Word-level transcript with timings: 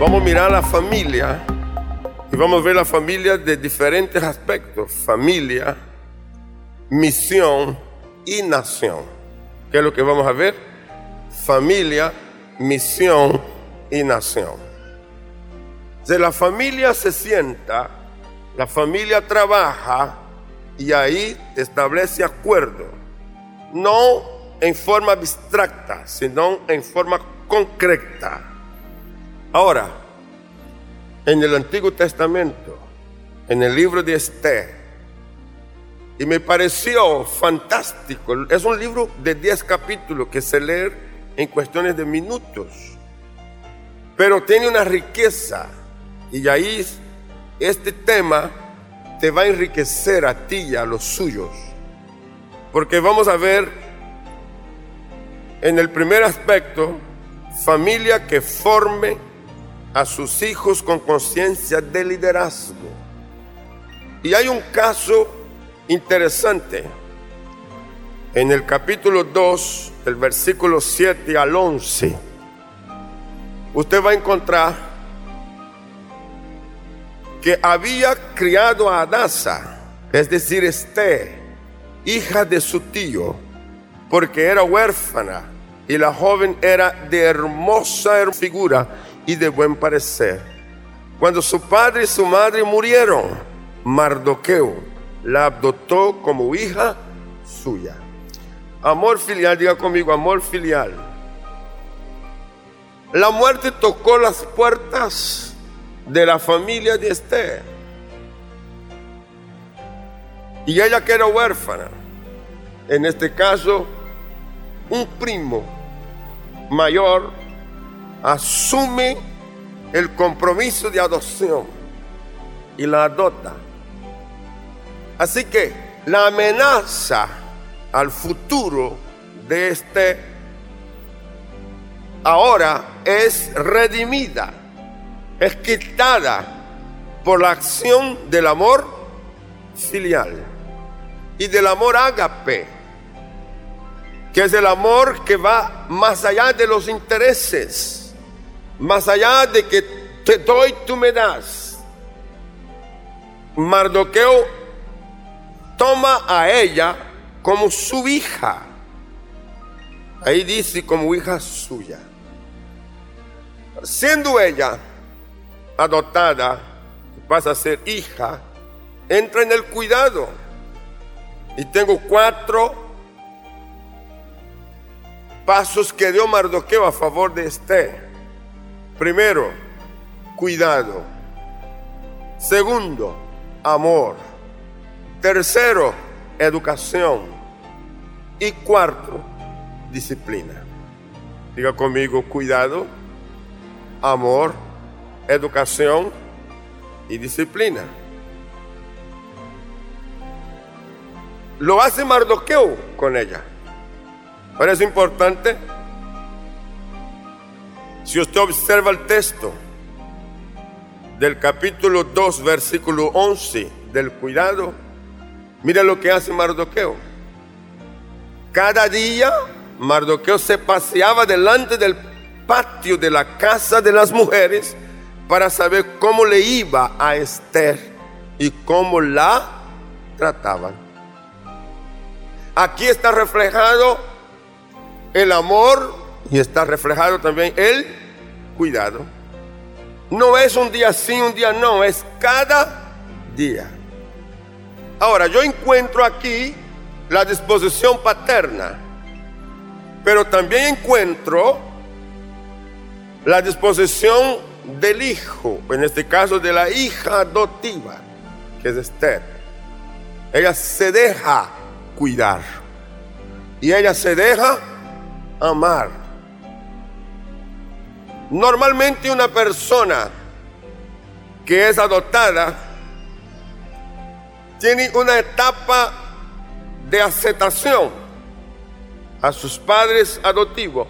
Vamos 0.00 0.22
a 0.22 0.24
mirar 0.24 0.52
la 0.52 0.62
familia 0.62 1.44
y 2.30 2.36
vamos 2.36 2.60
a 2.60 2.64
ver 2.64 2.76
la 2.76 2.84
familia 2.84 3.36
de 3.36 3.56
diferentes 3.56 4.22
aspectos. 4.22 4.92
Familia, 4.92 5.76
misión 6.88 7.76
y 8.24 8.40
nación. 8.42 9.00
¿Qué 9.72 9.78
es 9.78 9.82
lo 9.82 9.92
que 9.92 10.02
vamos 10.02 10.24
a 10.24 10.30
ver? 10.30 10.54
Familia, 11.44 12.12
misión 12.60 13.40
y 13.90 14.04
nación. 14.04 14.54
Si 16.04 16.16
la 16.16 16.30
familia 16.30 16.94
se 16.94 17.10
sienta, 17.10 17.90
la 18.56 18.68
familia 18.68 19.26
trabaja 19.26 20.16
y 20.78 20.92
ahí 20.92 21.36
establece 21.56 22.22
acuerdo. 22.22 22.86
No 23.74 24.22
en 24.60 24.76
forma 24.76 25.10
abstracta, 25.10 26.06
sino 26.06 26.60
en 26.68 26.84
forma 26.84 27.18
concreta. 27.48 28.57
Ahora, 29.50 29.88
en 31.24 31.42
el 31.42 31.54
Antiguo 31.54 31.90
Testamento, 31.92 32.78
en 33.48 33.62
el 33.62 33.74
libro 33.74 34.02
de 34.02 34.12
Esther, 34.12 34.76
y 36.18 36.26
me 36.26 36.38
pareció 36.38 37.24
fantástico, 37.24 38.46
es 38.50 38.64
un 38.66 38.78
libro 38.78 39.08
de 39.22 39.34
10 39.34 39.64
capítulos 39.64 40.28
que 40.28 40.42
se 40.42 40.60
lee 40.60 40.92
en 41.34 41.48
cuestiones 41.48 41.96
de 41.96 42.04
minutos, 42.04 42.66
pero 44.18 44.42
tiene 44.42 44.68
una 44.68 44.84
riqueza, 44.84 45.66
y 46.30 46.46
ahí 46.46 46.84
este 47.58 47.92
tema 47.92 48.50
te 49.18 49.30
va 49.30 49.42
a 49.42 49.46
enriquecer 49.46 50.26
a 50.26 50.46
ti 50.46 50.56
y 50.56 50.76
a 50.76 50.84
los 50.84 51.04
suyos, 51.04 51.48
porque 52.70 53.00
vamos 53.00 53.28
a 53.28 53.36
ver 53.38 53.70
en 55.62 55.78
el 55.78 55.88
primer 55.88 56.22
aspecto, 56.22 56.98
familia 57.64 58.26
que 58.26 58.42
forme 58.42 59.27
a 59.94 60.04
sus 60.04 60.42
hijos 60.42 60.82
con 60.82 60.98
conciencia 60.98 61.80
de 61.80 62.04
liderazgo. 62.04 62.88
Y 64.22 64.34
hay 64.34 64.48
un 64.48 64.60
caso 64.72 65.28
interesante 65.88 66.84
en 68.34 68.52
el 68.52 68.66
capítulo 68.66 69.24
2, 69.24 69.92
del 70.04 70.14
versículo 70.16 70.80
7 70.80 71.36
al 71.38 71.56
11. 71.56 72.16
Usted 73.74 74.04
va 74.04 74.10
a 74.10 74.14
encontrar 74.14 74.74
que 77.40 77.58
había 77.62 78.14
criado 78.34 78.90
a 78.90 79.02
Adasa, 79.02 79.80
es 80.12 80.28
decir, 80.28 80.64
Esté, 80.64 81.38
hija 82.04 82.44
de 82.44 82.60
su 82.60 82.80
tío, 82.80 83.36
porque 84.10 84.44
era 84.44 84.62
huérfana 84.62 85.44
y 85.86 85.96
la 85.96 86.12
joven 86.12 86.56
era 86.60 86.90
de 87.08 87.22
hermosa 87.22 88.30
figura 88.32 88.86
y 89.28 89.36
de 89.36 89.50
buen 89.50 89.76
parecer. 89.76 90.40
Cuando 91.20 91.42
su 91.42 91.60
padre 91.60 92.04
y 92.04 92.06
su 92.06 92.24
madre 92.24 92.64
murieron, 92.64 93.26
Mardoqueo 93.84 94.76
la 95.22 95.44
adoptó 95.44 96.22
como 96.22 96.54
hija 96.54 96.96
suya. 97.44 97.94
Amor 98.80 99.18
filial, 99.18 99.58
diga 99.58 99.76
conmigo, 99.76 100.14
amor 100.14 100.40
filial. 100.40 100.94
La 103.12 103.28
muerte 103.30 103.70
tocó 103.70 104.16
las 104.16 104.44
puertas 104.56 105.54
de 106.06 106.24
la 106.24 106.38
familia 106.38 106.96
de 106.96 107.10
Esther. 107.10 107.62
Y 110.64 110.80
ella 110.80 111.04
que 111.04 111.12
era 111.12 111.26
huérfana, 111.26 111.88
en 112.88 113.04
este 113.04 113.34
caso, 113.34 113.86
un 114.88 115.06
primo 115.18 115.62
mayor 116.70 117.37
asume 118.22 119.16
el 119.92 120.14
compromiso 120.14 120.90
de 120.90 121.00
adopción 121.00 121.66
y 122.76 122.86
la 122.86 123.04
adopta. 123.04 123.54
Así 125.18 125.44
que 125.44 125.72
la 126.06 126.28
amenaza 126.28 127.28
al 127.92 128.10
futuro 128.10 128.96
de 129.48 129.68
este 129.68 130.18
ahora 132.22 133.00
es 133.04 133.52
redimida, 133.54 134.52
es 135.40 135.56
quitada 135.56 136.44
por 137.24 137.40
la 137.40 137.52
acción 137.52 138.30
del 138.30 138.46
amor 138.46 138.86
filial 139.74 140.44
y 141.38 141.46
del 141.46 141.66
amor 141.66 141.96
ágape, 141.96 142.66
que 144.32 144.44
es 144.44 144.52
el 144.52 144.66
amor 144.66 145.24
que 145.24 145.36
va 145.36 145.86
más 145.88 146.24
allá 146.24 146.52
de 146.52 146.66
los 146.66 146.88
intereses 146.88 147.97
más 148.78 149.08
allá 149.08 149.46
de 149.46 149.66
que 149.66 149.82
te 150.24 150.38
doy, 150.38 150.74
tú 150.86 150.96
me 150.96 151.12
das. 151.12 151.78
Mardoqueo 153.56 154.46
toma 155.76 156.20
a 156.28 156.50
ella 156.50 156.96
como 157.42 157.70
su 157.70 158.06
hija. 158.06 158.62
Ahí 160.24 160.44
dice 160.44 160.84
como 160.84 161.14
hija 161.14 161.40
suya. 161.40 161.98
Siendo 163.82 164.38
ella 164.38 164.78
adoptada, 165.76 166.60
pasa 167.28 167.52
a 167.52 167.54
ser 167.54 167.80
hija, 167.86 168.40
entra 169.08 169.42
en 169.42 169.52
el 169.52 169.64
cuidado. 169.64 170.28
Y 171.56 171.64
tengo 171.66 171.98
cuatro 172.00 172.74
pasos 175.44 175.92
que 175.92 176.12
dio 176.12 176.26
Mardoqueo 176.28 176.84
a 176.84 176.92
favor 176.92 177.32
de 177.34 177.46
este. 177.46 178.07
Primero, 178.98 179.52
cuidado. 180.34 181.02
Segundo, 182.38 183.16
amor. 183.62 184.16
Tercero, 185.20 185.94
educación. 186.38 187.20
Y 188.40 188.52
cuarto, 188.52 189.20
disciplina. 189.92 190.64
Diga 191.54 191.72
conmigo, 191.74 192.22
cuidado, 192.22 192.86
amor, 194.02 194.52
educación 195.28 196.10
y 197.08 197.18
disciplina. 197.18 197.82
Lo 201.60 201.80
hace 201.82 202.04
Mardoqueo 202.04 202.76
con 202.96 203.16
ella. 203.16 203.42
Parece 204.56 204.84
importante 204.84 205.56
si 208.08 208.18
usted 208.18 208.40
observa 208.40 208.90
el 208.90 209.04
texto 209.04 209.52
del 211.18 211.38
capítulo 211.38 212.04
2, 212.04 212.42
versículo 212.42 213.08
11 213.08 213.70
del 213.92 214.12
cuidado, 214.12 214.72
mira 215.62 215.82
lo 215.82 216.00
que 216.00 216.10
hace 216.10 216.32
Mardoqueo. 216.32 216.96
Cada 218.50 218.88
día 218.88 219.30
Mardoqueo 219.78 220.38
se 220.38 220.56
paseaba 220.56 221.26
delante 221.26 221.76
del 221.76 221.94
patio 222.46 222.96
de 222.96 223.10
la 223.10 223.36
casa 223.36 223.82
de 223.82 223.92
las 223.92 224.10
mujeres 224.10 224.74
para 225.28 225.50
saber 225.50 225.98
cómo 225.98 226.24
le 226.24 226.40
iba 226.40 226.92
a 226.98 227.14
Esther 227.14 227.78
y 228.38 228.50
cómo 228.64 229.02
la 229.02 229.50
trataban. 230.16 230.72
Aquí 232.54 232.86
está 232.86 233.12
reflejado 233.12 233.98
el 235.12 235.30
amor 235.30 235.97
y 236.30 236.38
está 236.38 236.64
reflejado 236.64 237.18
también 237.18 237.52
el 237.56 237.86
cuidado. 238.56 239.04
No 240.10 240.36
es 240.36 240.56
un 240.56 240.70
día 240.70 240.92
sí, 240.92 241.20
un 241.20 241.34
día 241.34 241.52
no, 241.52 241.84
es 241.84 242.04
cada 242.18 242.94
día. 243.36 243.70
Ahora, 244.98 245.26
yo 245.26 245.42
encuentro 245.42 246.04
aquí 246.04 246.54
la 247.08 247.24
disposición 247.24 248.02
paterna, 248.02 248.78
pero 250.04 250.24
también 250.24 250.76
encuentro 250.76 251.58
la 253.24 253.42
disposición 253.42 254.38
del 254.80 255.02
hijo, 255.02 255.60
en 255.70 255.84
este 255.84 256.06
caso 256.06 256.38
de 256.38 256.52
la 256.52 256.68
hija 256.70 257.20
adoptiva, 257.20 257.98
que 258.62 258.70
es 258.70 258.76
Esther. 258.76 259.22
Ella 260.32 260.52
se 260.52 260.92
deja 260.92 261.48
cuidar 261.96 262.40
y 263.60 263.72
ella 263.72 263.94
se 263.94 264.14
deja 264.14 264.58
amar. 265.40 266.07
Normalmente 268.30 269.10
una 269.10 269.28
persona 269.28 270.10
que 271.46 271.68
es 271.70 271.78
adoptada 271.78 272.54
tiene 274.60 274.90
una 274.94 275.18
etapa 275.18 275.92
de 276.90 277.00
aceptación 277.00 277.90
a 279.22 279.32
sus 279.32 279.58
padres 279.58 280.20
adoptivos, 280.22 280.86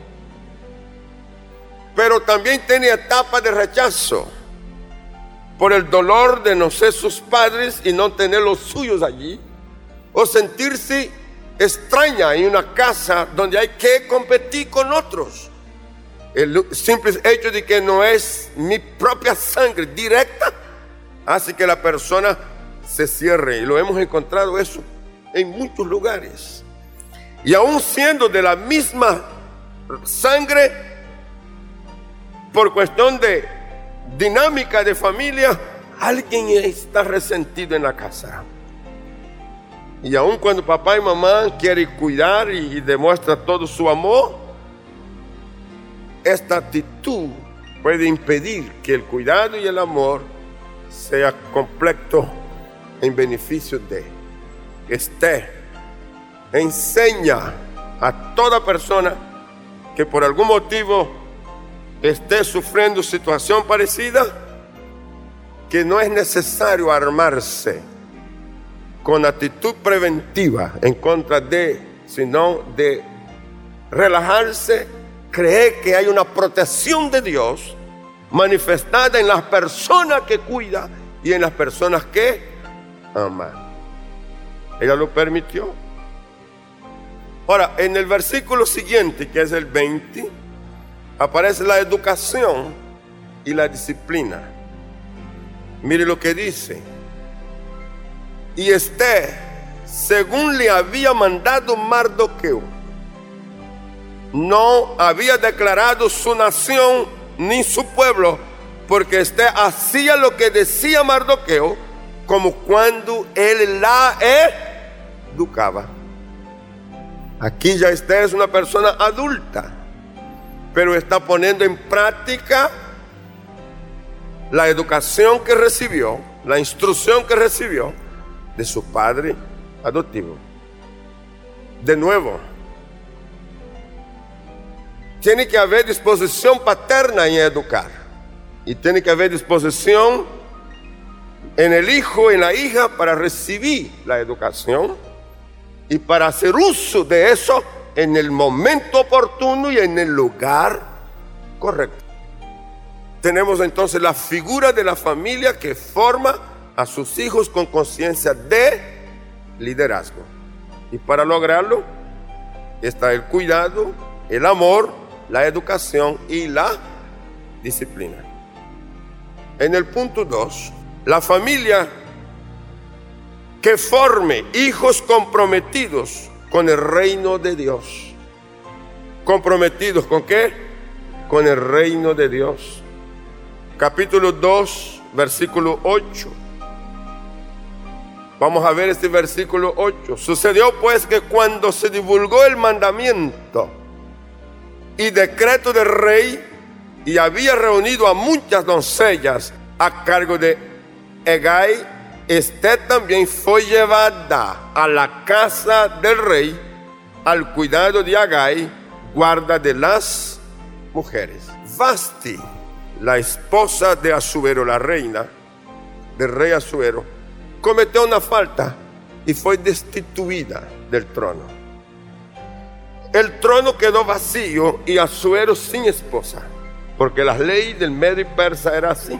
pero 1.94 2.20
también 2.20 2.60
tiene 2.66 2.88
etapa 2.88 3.40
de 3.40 3.52
rechazo 3.52 4.28
por 5.58 5.72
el 5.72 5.88
dolor 5.88 6.42
de 6.42 6.56
no 6.56 6.70
ser 6.70 6.92
sus 6.92 7.20
padres 7.20 7.80
y 7.84 7.92
no 7.92 8.12
tener 8.12 8.40
los 8.40 8.58
suyos 8.58 9.02
allí, 9.02 9.40
o 10.12 10.26
sentirse 10.26 11.10
extraña 11.56 12.34
en 12.34 12.46
una 12.46 12.74
casa 12.74 13.28
donde 13.36 13.58
hay 13.58 13.68
que 13.68 14.08
competir 14.08 14.70
con 14.70 14.92
otros 14.92 15.50
el 16.38 16.64
simple 16.72 17.12
hecho 17.24 17.50
de 17.50 17.64
que 17.64 17.80
no 17.80 18.04
es 18.04 18.50
mi 18.54 18.78
propia 18.78 19.34
sangre 19.34 19.86
directa, 19.86 20.52
hace 21.26 21.52
que 21.54 21.66
la 21.66 21.82
persona 21.82 22.38
se 22.86 23.08
cierre. 23.08 23.58
Y 23.58 23.60
lo 23.62 23.76
hemos 23.76 23.98
encontrado 23.98 24.58
eso 24.58 24.80
en 25.34 25.50
muchos 25.50 25.84
lugares. 25.84 26.64
Y 27.44 27.54
aún 27.54 27.80
siendo 27.80 28.28
de 28.28 28.40
la 28.40 28.54
misma 28.54 29.24
sangre, 30.04 30.70
por 32.52 32.72
cuestión 32.72 33.18
de 33.18 33.44
dinámica 34.16 34.84
de 34.84 34.94
familia, 34.94 35.58
alguien 35.98 36.50
está 36.50 37.02
resentido 37.02 37.74
en 37.74 37.82
la 37.82 37.96
casa. 37.96 38.44
Y 40.04 40.14
aun 40.14 40.38
cuando 40.38 40.64
papá 40.64 40.96
y 40.96 41.00
mamá 41.00 41.56
quieren 41.58 41.90
cuidar 41.96 42.48
y, 42.50 42.80
demuestra 42.80 43.36
todo 43.36 43.66
su 43.66 43.88
amor, 43.88 44.47
esta 46.24 46.56
actitud 46.56 47.28
puede 47.82 48.06
impedir 48.06 48.70
que 48.82 48.94
el 48.94 49.04
cuidado 49.04 49.56
y 49.56 49.66
el 49.66 49.78
amor 49.78 50.22
sea 50.90 51.32
completo 51.52 52.28
en 53.00 53.14
beneficio 53.14 53.78
de 53.78 54.04
esté. 54.88 55.48
Enseña 56.52 57.54
a 58.00 58.34
toda 58.34 58.64
persona 58.64 59.14
que 59.94 60.06
por 60.06 60.24
algún 60.24 60.48
motivo 60.48 61.10
esté 62.02 62.44
sufriendo 62.44 63.02
situación 63.02 63.66
parecida, 63.66 64.24
que 65.68 65.84
no 65.84 66.00
es 66.00 66.08
necesario 66.08 66.90
armarse 66.90 67.82
con 69.02 69.26
actitud 69.26 69.74
preventiva 69.82 70.74
en 70.82 70.94
contra 70.94 71.40
de, 71.40 71.80
sino 72.06 72.62
de 72.76 73.02
relajarse, 73.90 74.86
creer 75.30 75.80
que 75.80 75.94
hay 75.94 76.06
una 76.06 76.24
protección 76.24 77.10
de 77.10 77.22
Dios 77.22 77.76
manifestada 78.30 79.18
en 79.18 79.28
las 79.28 79.42
personas 79.42 80.22
que 80.22 80.38
cuida 80.38 80.88
y 81.22 81.32
en 81.32 81.42
las 81.42 81.52
personas 81.52 82.04
que 82.06 82.48
ama. 83.14 83.72
Ella 84.80 84.94
lo 84.94 85.10
permitió. 85.10 85.72
Ahora, 87.46 87.74
en 87.78 87.96
el 87.96 88.06
versículo 88.06 88.66
siguiente, 88.66 89.28
que 89.28 89.42
es 89.42 89.52
el 89.52 89.64
20, 89.64 90.28
aparece 91.18 91.64
la 91.64 91.78
educación 91.78 92.74
y 93.44 93.54
la 93.54 93.68
disciplina. 93.68 94.42
Mire 95.82 96.04
lo 96.04 96.18
que 96.18 96.34
dice. 96.34 96.80
Y 98.54 98.70
este, 98.70 99.38
según 99.86 100.58
le 100.58 100.68
había 100.68 101.14
mandado 101.14 101.76
Mardoqueo, 101.76 102.77
no 104.32 104.94
había 104.98 105.38
declarado 105.38 106.08
su 106.08 106.34
nación 106.34 107.06
ni 107.38 107.62
su 107.62 107.84
pueblo, 107.86 108.38
porque 108.86 109.20
este 109.20 109.44
hacía 109.44 110.16
lo 110.16 110.36
que 110.36 110.50
decía 110.50 111.02
Mardoqueo, 111.04 111.76
como 112.26 112.52
cuando 112.52 113.26
él 113.34 113.80
la 113.80 114.16
educaba. 115.34 115.86
Aquí 117.40 117.78
ya 117.78 117.88
este 117.88 118.24
es 118.24 118.32
una 118.32 118.48
persona 118.48 118.90
adulta 118.98 119.78
pero 120.78 120.94
está 120.94 121.18
poniendo 121.18 121.64
en 121.64 121.76
práctica 121.76 122.70
la 124.52 124.68
educación 124.68 125.42
que 125.42 125.54
recibió, 125.54 126.20
la 126.44 126.58
instrucción 126.58 127.26
que 127.26 127.34
recibió 127.34 127.92
de 128.56 128.64
su 128.64 128.84
padre 128.84 129.34
adoptivo. 129.82 130.36
De 131.82 131.96
nuevo, 131.96 132.38
tiene 135.20 135.48
que 135.48 135.58
haber 135.58 135.86
disposición 135.86 136.60
paterna 136.60 137.26
en 137.26 137.34
educar. 137.34 137.90
Y 138.64 138.74
tiene 138.74 139.02
que 139.02 139.10
haber 139.10 139.30
disposición 139.30 140.26
en 141.56 141.72
el 141.72 141.88
hijo, 141.88 142.30
en 142.30 142.40
la 142.40 142.52
hija, 142.52 142.96
para 142.96 143.14
recibir 143.14 143.90
la 144.04 144.18
educación 144.18 144.96
y 145.88 145.98
para 145.98 146.26
hacer 146.26 146.54
uso 146.54 147.02
de 147.04 147.32
eso 147.32 147.62
en 147.96 148.16
el 148.16 148.30
momento 148.30 149.00
oportuno 149.00 149.72
y 149.72 149.78
en 149.78 149.98
el 149.98 150.08
lugar 150.08 150.80
correcto. 151.58 152.04
Tenemos 153.20 153.60
entonces 153.60 154.00
la 154.00 154.14
figura 154.14 154.72
de 154.72 154.84
la 154.84 154.94
familia 154.94 155.58
que 155.58 155.74
forma 155.74 156.38
a 156.76 156.86
sus 156.86 157.18
hijos 157.18 157.48
con 157.48 157.66
conciencia 157.66 158.34
de 158.34 158.80
liderazgo. 159.58 160.22
Y 160.92 160.98
para 160.98 161.24
lograrlo 161.24 161.82
está 162.80 163.12
el 163.12 163.24
cuidado, 163.24 163.90
el 164.28 164.46
amor, 164.46 165.07
la 165.28 165.46
educación 165.46 166.18
y 166.28 166.48
la 166.48 166.72
disciplina. 167.62 168.24
En 169.58 169.74
el 169.74 169.86
punto 169.86 170.24
2, 170.24 170.72
la 171.04 171.20
familia 171.20 171.88
que 173.60 173.76
forme 173.76 174.44
hijos 174.54 175.02
comprometidos 175.02 176.30
con 176.50 176.68
el 176.68 176.78
reino 176.78 177.38
de 177.38 177.56
Dios. 177.56 178.14
¿Comprometidos 179.24 180.06
con 180.06 180.22
qué? 180.22 180.52
Con 181.28 181.46
el 181.46 181.56
reino 181.56 182.14
de 182.14 182.28
Dios. 182.28 182.82
Capítulo 183.76 184.32
2, 184.32 185.02
versículo 185.12 185.80
8. 185.82 186.28
Vamos 188.40 188.64
a 188.64 188.70
ver 188.70 188.88
este 188.88 189.08
versículo 189.08 189.74
8. 189.76 190.16
Sucedió 190.16 190.72
pues 190.80 191.06
que 191.06 191.20
cuando 191.20 191.72
se 191.72 191.90
divulgó 191.90 192.44
el 192.44 192.56
mandamiento 192.56 193.68
y 194.98 195.10
decreto 195.10 195.72
del 195.72 195.86
rey 195.86 196.44
y 197.06 197.16
había 197.16 197.54
reunido 197.54 198.06
a 198.06 198.12
muchas 198.12 198.66
doncellas 198.66 199.54
a 199.78 200.04
cargo 200.04 200.36
de 200.36 200.58
Egay, 201.24 201.86
este 202.26 202.76
también 202.76 203.26
fue 203.26 203.64
llevada 203.64 204.72
a 204.74 204.86
la 204.86 205.24
casa 205.24 205.88
del 205.88 206.18
rey 206.18 206.60
al 207.24 207.54
cuidado 207.54 208.02
de 208.02 208.16
Agai, 208.16 208.70
guarda 209.14 209.58
de 209.58 209.72
las 209.72 210.40
mujeres. 210.92 211.48
Vasti, 211.76 212.36
la 213.00 213.18
esposa 213.18 213.94
de 213.94 214.12
Asuero, 214.12 214.64
la 214.64 214.78
reina 214.78 215.26
del 216.18 216.32
rey 216.32 216.52
Asuero, 216.52 217.04
cometió 217.60 218.04
una 218.04 218.20
falta 218.20 218.74
y 219.24 219.32
fue 219.32 219.58
destituida 219.58 220.66
del 220.90 221.06
trono. 221.06 221.57
El 223.12 223.40
trono 223.40 223.76
quedó 223.76 224.04
vacío 224.04 224.80
y 224.84 224.98
Asuero 224.98 225.54
sin 225.54 225.84
esposa, 225.86 226.42
porque 226.98 227.24
las 227.24 227.40
leyes 227.40 227.78
del 227.78 227.90
Medio 227.90 228.26
Persa 228.36 228.76
eran 228.76 228.92
así. 228.92 229.18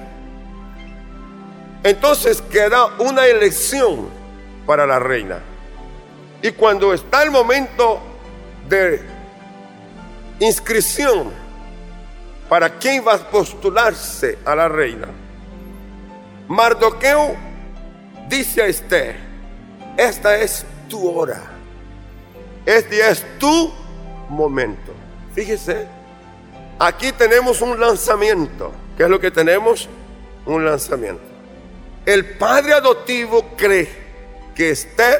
Entonces 1.82 2.42
queda 2.42 2.86
una 2.98 3.26
elección 3.26 4.08
para 4.66 4.86
la 4.86 4.98
reina. 4.98 5.38
Y 6.42 6.52
cuando 6.52 6.92
está 6.92 7.22
el 7.22 7.30
momento 7.30 8.00
de 8.68 9.00
inscripción 10.40 11.32
para 12.48 12.70
quién 12.78 13.04
va 13.06 13.14
a 13.14 13.18
postularse 13.18 14.38
a 14.44 14.54
la 14.54 14.68
reina, 14.68 15.08
Mardoqueo 16.46 17.36
dice 18.28 18.62
a 18.62 18.66
Esther, 18.66 19.16
esta 19.96 20.36
es 20.36 20.64
tu 20.88 21.08
hora, 21.10 21.42
este 22.68 23.08
es 23.08 23.24
tu 23.38 23.72
momento. 24.28 24.92
Fíjese, 25.34 25.88
aquí 26.78 27.12
tenemos 27.12 27.62
un 27.62 27.80
lanzamiento. 27.80 28.72
¿Qué 28.94 29.04
es 29.04 29.08
lo 29.08 29.18
que 29.18 29.30
tenemos? 29.30 29.88
Un 30.44 30.66
lanzamiento. 30.66 31.22
El 32.04 32.36
padre 32.36 32.74
adoptivo 32.74 33.54
cree 33.56 33.88
que 34.54 34.72
usted 34.72 35.18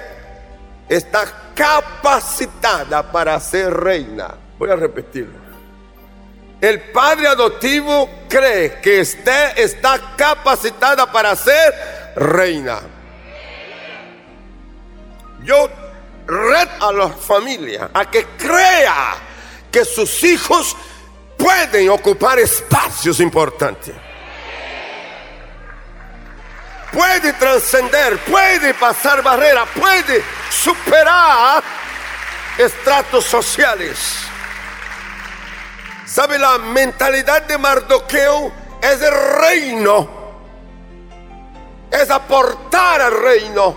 está 0.90 1.52
capacitada 1.55 3.11
para 3.11 3.40
ser 3.40 3.73
reina. 3.73 4.35
Voy 4.59 4.71
a 4.71 4.76
repetirlo. 4.76 5.38
El 6.61 6.81
padre 6.90 7.28
adoptivo 7.28 8.11
cree 8.28 8.78
que 8.83 9.00
usted 9.00 9.57
está 9.57 10.14
capacitada 10.19 11.11
para 11.11 11.35
ser 11.35 11.73
reina. 12.14 12.81
Yo 15.43 15.71
reto 16.28 16.88
a 16.88 16.92
la 16.92 17.08
familia 17.08 17.90
a 17.92 18.08
que 18.11 18.25
crea 18.37 19.16
que 19.73 19.85
sus 19.85 20.23
hijos 20.23 20.76
pueden 21.37 21.88
ocupar 21.90 22.38
espacios 22.38 23.18
importantes 23.20 23.94
puede 26.92 27.32
trascender, 27.35 28.18
puede 28.25 28.75
pasar 28.75 29.23
barreras, 29.23 29.68
puede 29.78 30.23
superar 30.50 31.62
estratos 32.56 33.25
sociales. 33.25 33.99
¿Sabe? 36.06 36.38
La 36.38 36.58
mentalidad 36.58 37.42
de 37.42 37.58
Mardoqueo 37.58 38.52
es 38.80 39.02
el 39.02 39.14
reino, 39.40 40.08
es 41.90 42.11
aportar 42.11 43.00
al 43.00 43.23
reino 43.23 43.76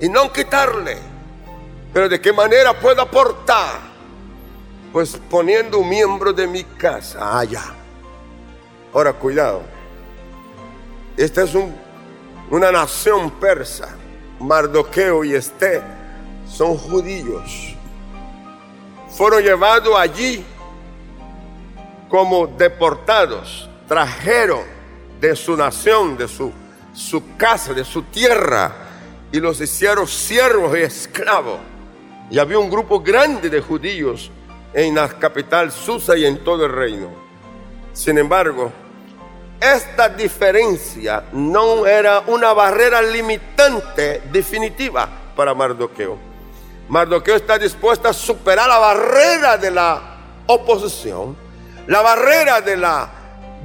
y 0.00 0.08
no 0.08 0.32
quitarle. 0.32 1.15
Pero 1.96 2.10
¿de 2.10 2.20
qué 2.20 2.30
manera 2.30 2.78
puedo 2.78 3.00
aportar? 3.00 3.80
pues 4.92 5.18
poniendo 5.30 5.78
un 5.78 5.88
miembro 5.88 6.30
de 6.30 6.46
mi 6.46 6.62
casa 6.62 7.38
allá. 7.38 7.62
Ahora, 8.92 9.14
cuidado. 9.14 9.62
Esta 11.16 11.44
es 11.44 11.56
una 12.50 12.70
nación 12.70 13.30
persa. 13.30 13.96
Mardoqueo 14.38 15.24
y 15.24 15.34
Esté 15.34 15.80
son 16.46 16.76
judíos. 16.76 17.74
Fueron 19.16 19.42
llevados 19.42 19.96
allí 19.98 20.44
como 22.10 22.46
deportados. 22.46 23.70
Trajeron 23.88 24.64
de 25.18 25.34
su 25.34 25.56
nación, 25.56 26.18
de 26.18 26.28
su, 26.28 26.52
su 26.92 27.36
casa, 27.38 27.72
de 27.72 27.84
su 27.84 28.02
tierra, 28.02 28.70
y 29.32 29.40
los 29.40 29.62
hicieron 29.62 30.06
siervos 30.06 30.76
y 30.76 30.82
esclavos. 30.82 31.75
Y 32.30 32.38
había 32.38 32.58
un 32.58 32.70
grupo 32.70 33.00
grande 33.00 33.48
de 33.48 33.60
judíos 33.60 34.30
en 34.72 34.94
la 34.94 35.08
capital 35.08 35.70
Susa 35.70 36.16
y 36.16 36.26
en 36.26 36.42
todo 36.42 36.66
el 36.66 36.72
reino. 36.72 37.08
Sin 37.92 38.18
embargo, 38.18 38.72
esta 39.60 40.08
diferencia 40.08 41.24
no 41.32 41.86
era 41.86 42.24
una 42.26 42.52
barrera 42.52 43.00
limitante 43.00 44.22
definitiva 44.30 45.08
para 45.34 45.54
Mardoqueo. 45.54 46.18
Mardoqueo 46.88 47.36
está 47.36 47.58
dispuesto 47.58 48.08
a 48.08 48.12
superar 48.12 48.68
la 48.68 48.78
barrera 48.78 49.56
de 49.56 49.70
la 49.70 50.00
oposición, 50.46 51.36
la 51.86 52.02
barrera 52.02 52.60
de 52.60 52.76
la 52.76 53.08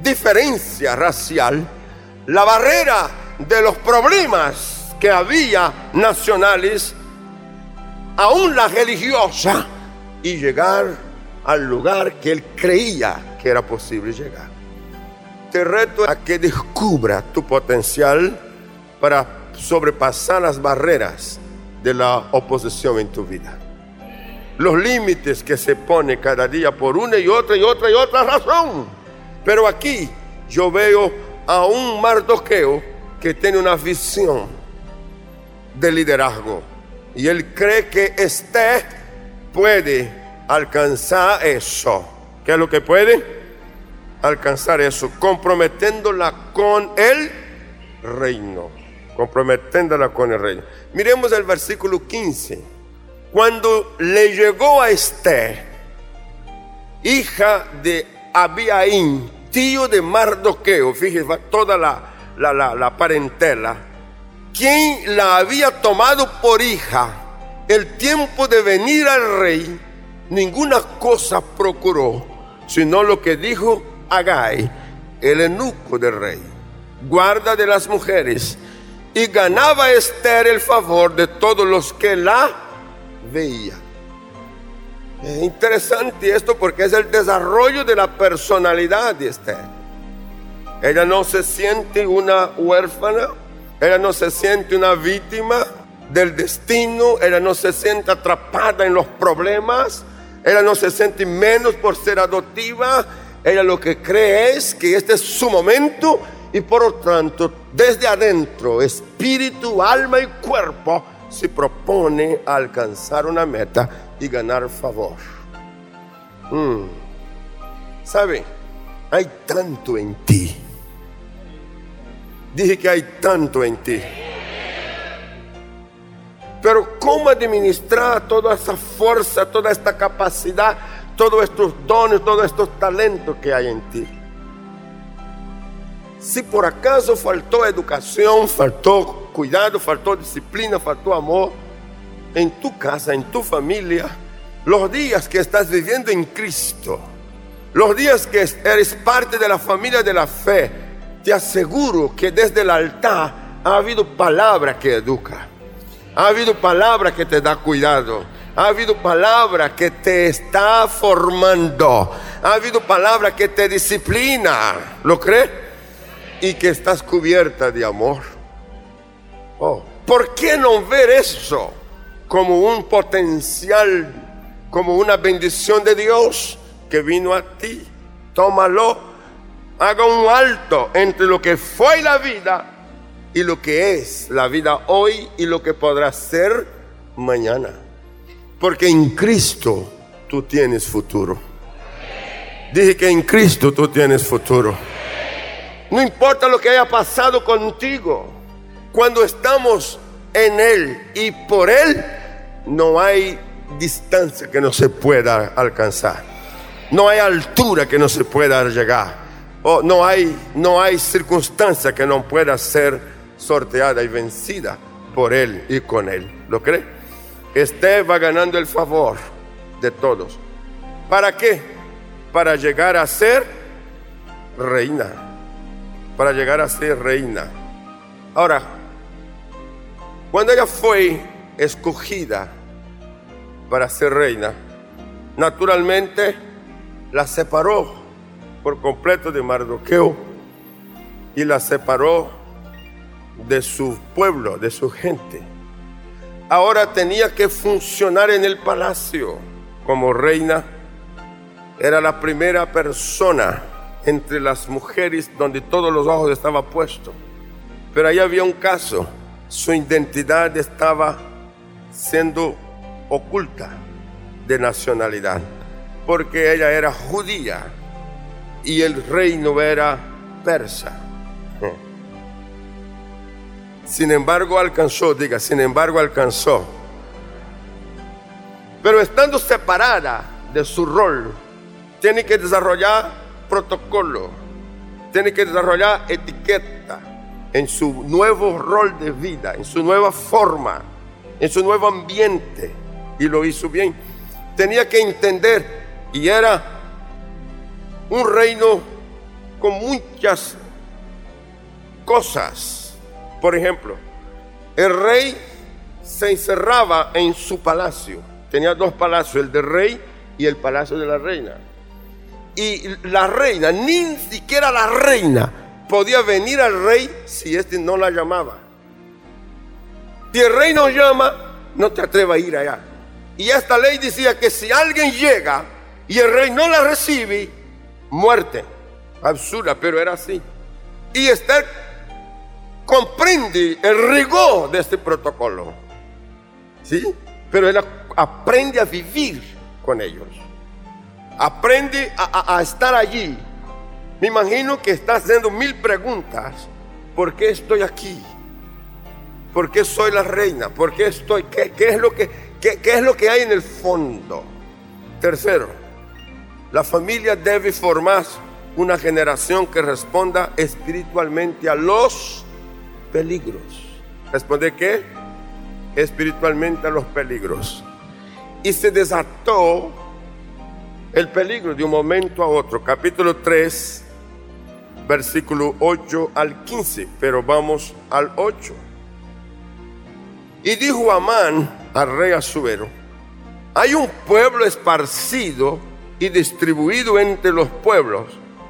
diferencia 0.02 0.96
racial, 0.96 1.66
la 2.26 2.44
barrera 2.44 3.10
de 3.38 3.60
los 3.60 3.76
problemas 3.78 4.94
que 4.98 5.10
había 5.10 5.90
nacionales, 5.92 6.94
aún 8.16 8.54
la 8.54 8.68
religiosa, 8.68 9.66
y 10.22 10.36
llegar 10.36 10.86
al 11.44 11.64
lugar 11.64 12.14
que 12.20 12.32
él 12.32 12.44
creía 12.54 13.36
que 13.42 13.48
era 13.48 13.62
posible 13.66 14.12
llegar 14.12 14.52
te 15.52 15.62
reto 15.64 16.08
a 16.08 16.16
que 16.16 16.38
descubra 16.38 17.20
tu 17.20 17.46
potencial 17.46 18.36
para 18.98 19.26
sobrepasar 19.54 20.40
las 20.40 20.60
barreras 20.60 21.38
de 21.82 21.92
la 21.92 22.28
oposición 22.32 22.98
en 22.98 23.08
tu 23.08 23.24
vida. 23.26 23.58
Los 24.56 24.76
límites 24.76 25.42
que 25.42 25.58
se 25.58 25.76
pone 25.76 26.18
cada 26.18 26.48
día 26.48 26.74
por 26.74 26.96
una 26.96 27.18
y 27.18 27.28
otra 27.28 27.54
y 27.54 27.62
otra 27.62 27.90
y 27.90 27.92
otra 27.92 28.24
razón. 28.24 28.86
Pero 29.44 29.66
aquí 29.66 30.08
yo 30.48 30.70
veo 30.70 31.12
a 31.46 31.66
un 31.66 32.00
Mardoqueo 32.00 32.82
que 33.20 33.34
tiene 33.34 33.58
una 33.58 33.76
visión 33.76 34.46
de 35.74 35.92
liderazgo. 35.92 36.62
Y 37.14 37.28
él 37.28 37.54
cree 37.54 37.88
que 37.88 38.14
este 38.16 38.82
puede 39.52 40.10
alcanzar 40.48 41.46
eso. 41.46 42.08
¿Qué 42.44 42.52
es 42.52 42.58
lo 42.58 42.68
que 42.68 42.80
puede? 42.80 43.42
alcanzar 44.22 44.80
eso, 44.80 45.10
comprometiéndola 45.18 46.32
con 46.52 46.92
el 46.96 47.30
reino. 48.02 48.70
Comprometiéndola 49.16 50.08
con 50.08 50.32
el 50.32 50.40
reino. 50.40 50.62
Miremos 50.94 51.32
el 51.32 51.42
versículo 51.42 52.06
15. 52.06 52.62
Cuando 53.30 53.96
le 53.98 54.34
llegó 54.34 54.80
a 54.80 54.90
Esther, 54.90 55.62
hija 57.02 57.66
de 57.82 58.06
Abiaín, 58.32 59.30
tío 59.50 59.88
de 59.88 60.00
Mardoqueo, 60.00 60.94
fíjese, 60.94 61.26
toda 61.50 61.76
la, 61.76 62.02
la, 62.38 62.52
la, 62.52 62.74
la 62.74 62.96
parentela, 62.96 63.76
quien 64.56 65.16
la 65.16 65.36
había 65.38 65.82
tomado 65.82 66.30
por 66.40 66.60
hija, 66.62 67.10
el 67.68 67.96
tiempo 67.96 68.48
de 68.48 68.62
venir 68.62 69.06
al 69.08 69.38
rey, 69.38 69.80
ninguna 70.30 70.80
cosa 70.98 71.40
procuró, 71.40 72.24
sino 72.66 73.02
lo 73.02 73.20
que 73.20 73.36
dijo 73.36 73.82
Agai, 74.08 74.70
el 75.20 75.40
eunuco 75.40 75.98
del 75.98 76.18
rey, 76.18 76.42
guarda 77.08 77.56
de 77.56 77.66
las 77.66 77.88
mujeres, 77.88 78.58
y 79.14 79.26
ganaba 79.26 79.90
Esther 79.90 80.46
el 80.46 80.60
favor 80.60 81.14
de 81.14 81.26
todos 81.26 81.66
los 81.66 81.92
que 81.92 82.16
la 82.16 82.50
veían. 83.32 83.80
Es 85.22 85.42
interesante 85.42 86.34
esto 86.34 86.56
porque 86.56 86.84
es 86.84 86.92
el 86.92 87.10
desarrollo 87.10 87.84
de 87.84 87.94
la 87.94 88.08
personalidad 88.18 89.14
de 89.14 89.28
Esther. 89.28 89.82
Ella 90.82 91.04
no 91.04 91.22
se 91.22 91.44
siente 91.44 92.04
una 92.04 92.46
huérfana, 92.56 93.28
ella 93.82 93.98
no 93.98 94.12
se 94.12 94.30
siente 94.30 94.76
una 94.76 94.94
víctima 94.94 95.66
del 96.08 96.36
destino, 96.36 97.18
ella 97.20 97.40
no 97.40 97.52
se 97.52 97.72
siente 97.72 98.12
atrapada 98.12 98.86
en 98.86 98.94
los 98.94 99.06
problemas, 99.06 100.04
ella 100.44 100.62
no 100.62 100.76
se 100.76 100.88
siente 100.88 101.26
menos 101.26 101.74
por 101.74 101.96
ser 101.96 102.20
adoptiva, 102.20 103.04
ella 103.42 103.64
lo 103.64 103.80
que 103.80 104.00
cree 104.00 104.52
es 104.52 104.72
que 104.76 104.94
este 104.94 105.14
es 105.14 105.20
su 105.20 105.50
momento 105.50 106.20
y 106.52 106.60
por 106.60 106.82
lo 106.82 106.94
tanto 106.94 107.52
desde 107.72 108.06
adentro, 108.06 108.80
espíritu, 108.80 109.82
alma 109.82 110.20
y 110.20 110.26
cuerpo, 110.26 111.04
se 111.28 111.48
propone 111.48 112.38
alcanzar 112.46 113.26
una 113.26 113.44
meta 113.44 114.14
y 114.20 114.28
ganar 114.28 114.68
favor. 114.68 115.16
Mm. 116.52 116.84
¿Sabe? 118.04 118.44
Hay 119.10 119.28
tanto 119.44 119.98
en 119.98 120.14
ti. 120.24 120.61
Dije 122.54 122.78
que 122.78 122.88
hay 122.88 123.02
tanto 123.20 123.64
en 123.64 123.76
ti. 123.78 124.00
Pero 126.62 126.98
¿cómo 127.00 127.28
administrar 127.28 128.28
toda 128.28 128.54
esa 128.54 128.76
fuerza, 128.76 129.44
toda 129.50 129.70
esta 129.70 129.96
capacidad? 129.96 130.76
todos 131.16 131.44
estos 131.44 131.74
dones, 131.86 132.24
todos 132.24 132.44
estos 132.44 132.68
talentos 132.78 133.36
que 133.36 133.52
hay 133.52 133.68
en 133.68 133.80
ti. 133.90 134.06
Si 136.20 136.42
por 136.42 136.64
acaso 136.64 137.16
faltó 137.16 137.66
educación, 137.66 138.48
faltó 138.48 139.30
cuidado, 139.32 139.80
faltó 139.80 140.16
disciplina, 140.16 140.78
faltó 140.78 141.14
amor 141.14 141.52
en 142.34 142.50
tu 142.60 142.76
casa, 142.78 143.12
en 143.12 143.24
tu 143.24 143.42
familia, 143.42 144.08
los 144.64 144.90
días 144.90 145.28
que 145.28 145.38
estás 145.38 145.68
viviendo 145.68 146.10
en 146.10 146.24
Cristo, 146.24 147.00
los 147.72 147.96
días 147.96 148.26
que 148.26 148.40
eres 148.64 148.94
parte 148.94 149.38
de 149.38 149.48
la 149.48 149.58
familia 149.58 150.02
de 150.02 150.12
la 150.12 150.26
fe, 150.26 150.70
te 151.22 151.32
aseguro 151.32 152.14
que 152.16 152.30
desde 152.30 152.62
el 152.62 152.70
altar 152.70 153.32
ha 153.64 153.76
habido 153.76 154.04
palabra 154.16 154.78
que 154.78 154.96
educa, 154.96 155.46
ha 156.14 156.26
habido 156.26 156.54
palabra 156.54 157.14
que 157.14 157.24
te 157.24 157.40
da 157.40 157.56
cuidado, 157.56 158.24
ha 158.54 158.66
habido 158.66 158.96
palabra 158.96 159.74
que 159.74 159.90
te 159.90 160.26
está 160.26 160.86
formando. 160.86 162.10
Ha 162.42 162.54
habido 162.54 162.80
palabra 162.80 163.34
que 163.34 163.48
te 163.48 163.68
disciplina. 163.68 164.98
¿Lo 165.04 165.18
cree? 165.18 165.50
Y 166.40 166.54
que 166.54 166.68
estás 166.68 167.02
cubierta 167.02 167.70
de 167.70 167.84
amor. 167.84 168.22
Oh, 169.58 169.82
¿por 170.04 170.34
qué 170.34 170.58
no 170.58 170.84
ver 170.84 171.10
eso 171.10 171.72
como 172.28 172.60
un 172.60 172.84
potencial, 172.88 174.12
como 174.70 174.96
una 174.96 175.16
bendición 175.16 175.82
de 175.84 175.94
Dios 175.94 176.58
que 176.90 177.00
vino 177.00 177.32
a 177.32 177.42
ti? 177.42 177.86
Tómalo. 178.34 179.11
Haga 179.78 180.04
un 180.06 180.28
alto 180.28 180.90
entre 180.94 181.26
lo 181.26 181.40
que 181.40 181.56
fue 181.56 182.02
la 182.02 182.18
vida 182.18 182.64
y 183.34 183.42
lo 183.42 183.60
que 183.60 183.94
es 183.94 184.30
la 184.30 184.48
vida 184.48 184.80
hoy 184.88 185.28
y 185.36 185.46
lo 185.46 185.62
que 185.62 185.74
podrá 185.74 186.12
ser 186.12 186.66
mañana. 187.16 187.70
Porque 188.60 188.88
en 188.88 189.10
Cristo 189.10 189.90
tú 190.28 190.42
tienes 190.42 190.86
futuro. 190.86 191.38
Dije 192.72 192.96
que 192.96 193.08
en 193.08 193.22
Cristo 193.22 193.72
tú 193.72 193.88
tienes 193.88 194.26
futuro. 194.26 194.76
No 195.90 196.00
importa 196.00 196.48
lo 196.48 196.58
que 196.58 196.70
haya 196.70 196.88
pasado 196.88 197.44
contigo. 197.44 198.26
Cuando 198.92 199.24
estamos 199.24 199.98
en 200.32 200.60
Él 200.60 201.10
y 201.14 201.30
por 201.32 201.68
Él, 201.68 202.04
no 202.66 203.00
hay 203.00 203.38
distancia 203.78 204.50
que 204.50 204.60
no 204.60 204.72
se 204.72 204.88
pueda 204.88 205.52
alcanzar. 205.56 206.22
No 206.90 207.08
hay 207.08 207.18
altura 207.18 207.86
que 207.86 207.98
no 207.98 208.08
se 208.08 208.24
pueda 208.24 208.64
llegar. 208.64 209.21
O 209.62 209.82
no 209.82 210.04
hay, 210.04 210.36
no 210.54 210.80
hay 210.80 210.98
circunstancia 210.98 211.94
que 211.94 212.06
no 212.06 212.26
pueda 212.26 212.58
ser 212.58 213.00
sorteada 213.36 214.02
y 214.02 214.08
vencida 214.08 214.76
por 215.14 215.32
Él 215.32 215.64
y 215.68 215.80
con 215.80 216.08
Él. 216.08 216.44
¿Lo 216.48 216.62
cree? 216.62 216.84
Este 217.54 218.02
va 218.02 218.18
ganando 218.18 218.58
el 218.58 218.66
favor 218.66 219.18
de 219.80 219.90
todos. 219.90 220.38
¿Para 221.08 221.36
qué? 221.36 221.60
Para 222.32 222.56
llegar 222.56 222.96
a 222.96 223.06
ser 223.06 223.44
reina. 224.58 225.12
Para 226.16 226.32
llegar 226.32 226.60
a 226.60 226.68
ser 226.68 226.98
reina. 226.98 227.50
Ahora, 228.34 228.62
cuando 230.30 230.52
ella 230.52 230.66
fue 230.66 231.20
escogida 231.58 232.48
para 233.68 233.88
ser 233.88 234.14
reina, 234.14 234.52
naturalmente 235.36 236.34
la 237.12 237.26
separó 237.26 238.01
por 238.62 238.80
completo 238.80 239.32
de 239.32 239.42
Mardoqueo 239.42 240.14
y 241.34 241.44
la 241.44 241.58
separó 241.58 242.30
de 243.48 243.62
su 243.62 243.98
pueblo, 244.14 244.58
de 244.58 244.70
su 244.70 244.90
gente. 244.90 245.42
Ahora 246.48 246.92
tenía 246.92 247.34
que 247.34 247.48
funcionar 247.48 248.30
en 248.30 248.44
el 248.44 248.58
palacio. 248.58 249.38
Como 249.86 250.12
reina 250.12 250.64
era 251.78 252.00
la 252.00 252.20
primera 252.20 252.70
persona 252.70 253.62
entre 254.04 254.38
las 254.38 254.68
mujeres 254.68 255.30
donde 255.38 255.60
todos 255.60 255.92
los 255.92 256.06
ojos 256.06 256.30
estaban 256.30 256.64
puestos. 256.66 257.14
Pero 257.94 258.08
ahí 258.08 258.18
había 258.18 258.44
un 258.44 258.52
caso, 258.52 259.06
su 259.48 259.72
identidad 259.72 260.56
estaba 260.56 261.18
siendo 261.90 262.56
oculta 263.08 263.70
de 264.46 264.58
nacionalidad, 264.58 265.40
porque 266.06 266.54
ella 266.54 266.70
era 266.72 266.92
judía 266.92 267.66
y 268.64 268.82
el 268.82 269.02
reino 269.04 269.60
era 269.60 269.98
persa. 270.44 270.98
Sin 273.84 274.10
embargo 274.10 274.58
alcanzó, 274.58 275.14
diga, 275.14 275.38
sin 275.38 275.60
embargo 275.60 275.98
alcanzó. 275.98 276.64
Pero 278.82 279.00
estando 279.00 279.38
separada 279.38 280.24
de 280.52 280.64
su 280.64 280.86
rol, 280.86 281.32
tiene 282.00 282.24
que 282.24 282.38
desarrollar 282.38 283.10
protocolo, 283.48 284.30
tiene 285.12 285.32
que 285.32 285.44
desarrollar 285.44 286.06
etiqueta 286.08 287.00
en 287.52 287.68
su 287.68 288.04
nuevo 288.04 288.58
rol 288.58 288.98
de 288.98 289.10
vida, 289.10 289.54
en 289.54 289.64
su 289.64 289.82
nueva 289.82 290.10
forma, 290.10 290.82
en 291.38 291.50
su 291.50 291.62
nuevo 291.62 291.86
ambiente. 291.86 292.72
Y 293.18 293.28
lo 293.28 293.44
hizo 293.44 293.68
bien. 293.68 293.94
Tenía 294.56 294.88
que 294.88 295.00
entender, 295.00 295.64
y 296.12 296.28
era 296.28 296.81
un 298.10 298.32
reino 298.32 298.80
con 299.60 299.72
muchas 299.74 300.56
cosas. 302.04 302.94
Por 303.40 303.56
ejemplo, 303.56 303.96
el 304.76 304.94
rey 304.94 305.36
se 306.02 306.30
encerraba 306.30 307.10
en 307.14 307.34
su 307.34 307.60
palacio. 307.60 308.20
Tenía 308.50 308.74
dos 308.74 308.92
palacios, 308.92 309.44
el 309.44 309.52
del 309.52 309.64
rey 309.64 310.00
y 310.36 310.46
el 310.46 310.56
palacio 310.56 310.98
de 310.98 311.06
la 311.06 311.18
reina. 311.18 311.56
Y 312.54 312.86
la 313.04 313.26
reina, 313.26 313.72
ni 313.72 314.16
siquiera 314.16 314.70
la 314.70 314.86
reina, 314.88 315.50
podía 315.88 316.20
venir 316.22 316.60
al 316.60 316.84
rey 316.84 317.22
si 317.24 317.56
éste 317.56 317.78
no 317.78 317.96
la 317.96 318.10
llamaba. 318.10 318.58
Si 320.32 320.40
el 320.40 320.54
rey 320.54 320.74
no 320.74 320.88
llama, 320.88 321.34
no 321.76 321.92
te 321.92 322.02
atrevas 322.02 322.36
a 322.36 322.38
ir 322.38 322.56
allá. 322.56 322.78
Y 323.36 323.48
esta 323.48 323.78
ley 323.78 323.98
decía 323.98 324.38
que 324.38 324.50
si 324.50 324.70
alguien 324.70 325.12
llega 325.12 325.64
y 326.08 326.18
el 326.18 326.32
rey 326.32 326.50
no 326.50 326.68
la 326.68 326.82
recibe, 326.82 327.48
muerte. 328.12 328.62
Absurda, 329.22 329.74
pero 329.74 330.00
era 330.00 330.12
así. 330.12 330.40
Y 331.14 331.26
Esther 331.28 331.66
comprende 332.84 333.78
el 333.82 334.10
rigor 334.10 334.70
de 334.70 334.78
este 334.78 334.98
protocolo. 334.98 335.72
¿Sí? 336.82 337.14
Pero 337.50 337.68
él 337.68 337.78
aprende 338.16 338.80
a 338.80 338.84
vivir 338.84 339.42
con 339.84 340.00
ellos. 340.00 340.28
Aprende 341.38 342.12
a, 342.16 342.60
estar 342.60 342.94
allí. 342.94 343.36
Me 344.20 344.28
imagino 344.28 344.80
que 344.80 344.90
está 344.92 345.16
haciendo 345.16 345.50
mil 345.50 345.74
preguntas. 345.76 346.68
¿Por 347.16 347.34
qué 347.34 347.50
estoy 347.50 347.82
aquí? 347.82 348.22
¿Por 349.52 349.70
qué 349.70 349.84
soy 349.84 350.10
la 350.12 350.22
reina? 350.22 350.68
¿Por 350.68 350.94
qué 350.94 351.06
estoy? 351.06 351.44
¿Qué, 351.44 351.72
es, 351.78 351.98
lo 351.98 352.14
que, 352.14 352.30
qué 352.60 352.78
es 352.84 353.02
lo 353.02 353.16
que 353.16 353.30
hay 353.30 353.42
en 353.42 353.52
el 353.52 353.62
fondo? 353.62 354.44
Tercero, 355.20 355.81
la 356.72 356.82
familia 356.82 357.36
debe 357.36 357.70
formar 357.70 358.24
una 358.76 358.96
generación 358.96 359.66
que 359.66 359.82
responda 359.82 360.54
espiritualmente 360.56 361.68
a 361.68 361.74
los 361.74 362.46
peligros. 363.12 363.62
¿Responde 364.32 364.74
qué? 364.74 365.02
Espiritualmente 365.94 366.86
a 366.86 366.90
los 366.90 367.04
peligros. 367.04 367.84
Y 368.62 368.72
se 368.72 368.90
desató 368.90 369.92
el 371.12 371.28
peligro 371.28 371.74
de 371.74 371.84
un 371.84 371.90
momento 371.90 372.42
a 372.42 372.46
otro. 372.46 372.82
Capítulo 372.82 373.36
3, 373.36 374.04
versículo 375.06 375.74
8 375.78 376.30
al 376.34 376.64
15. 376.64 377.06
Pero 377.20 377.42
vamos 377.42 377.94
al 378.08 378.32
8. 378.36 378.74
Y 380.62 380.76
dijo 380.76 381.12
Amán 381.12 381.90
al 381.92 382.16
rey 382.16 382.32
Azuero, 382.32 382.88
hay 383.74 383.92
un 383.92 384.08
pueblo 384.26 384.64
esparcido 384.64 385.91
y 386.18 386.28
distribuido 386.28 387.18
entre 387.18 387.52
los 387.52 387.68
pueblos 387.68 388.26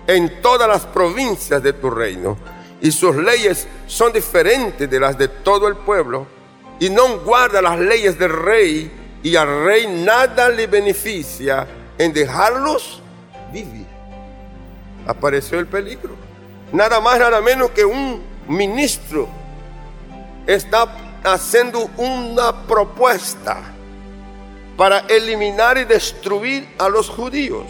en 0.07 0.43
todas 0.43 0.69
las 0.69 0.85
provincias 0.87 1.63
de 1.63 1.73
tu 1.73 1.91
reino, 1.91 2.37
y 2.81 2.91
sus 2.91 3.15
leyes 3.17 3.69
son 3.87 4.13
diferentes 4.13 4.91
de 4.91 5.01
las 5.01 5.17
de 5.17 5.29
todo 5.29 5.69
el 5.69 5.77
pueblo, 5.77 6.27
y 6.81 6.91
no 6.91 7.19
guarda 7.21 7.63
las 7.63 7.79
leyes 7.79 8.19
del 8.19 8.33
rey, 8.33 8.91
y 9.23 9.37
al 9.37 9.65
rey 9.65 9.87
nada 9.87 10.49
le 10.49 10.67
beneficia 10.67 11.67
en 11.97 12.13
dejarlos 12.13 13.01
vivir. 13.53 13.87
Apareció 15.07 15.59
el 15.61 15.67
peligro. 15.67 16.17
Nada 16.73 17.01
más, 17.01 17.19
nada 17.19 17.41
menos 17.41 17.71
que 17.71 17.85
un 17.85 18.23
ministro 18.49 19.29
está 20.47 21.21
haciendo 21.23 21.91
una 21.97 22.67
propuesta 22.67 23.72
para 24.77 25.01
eliminar 25.01 25.79
y 25.79 25.85
destruir 25.85 26.69
a 26.79 26.89
los 26.89 27.09
judíos, 27.09 27.67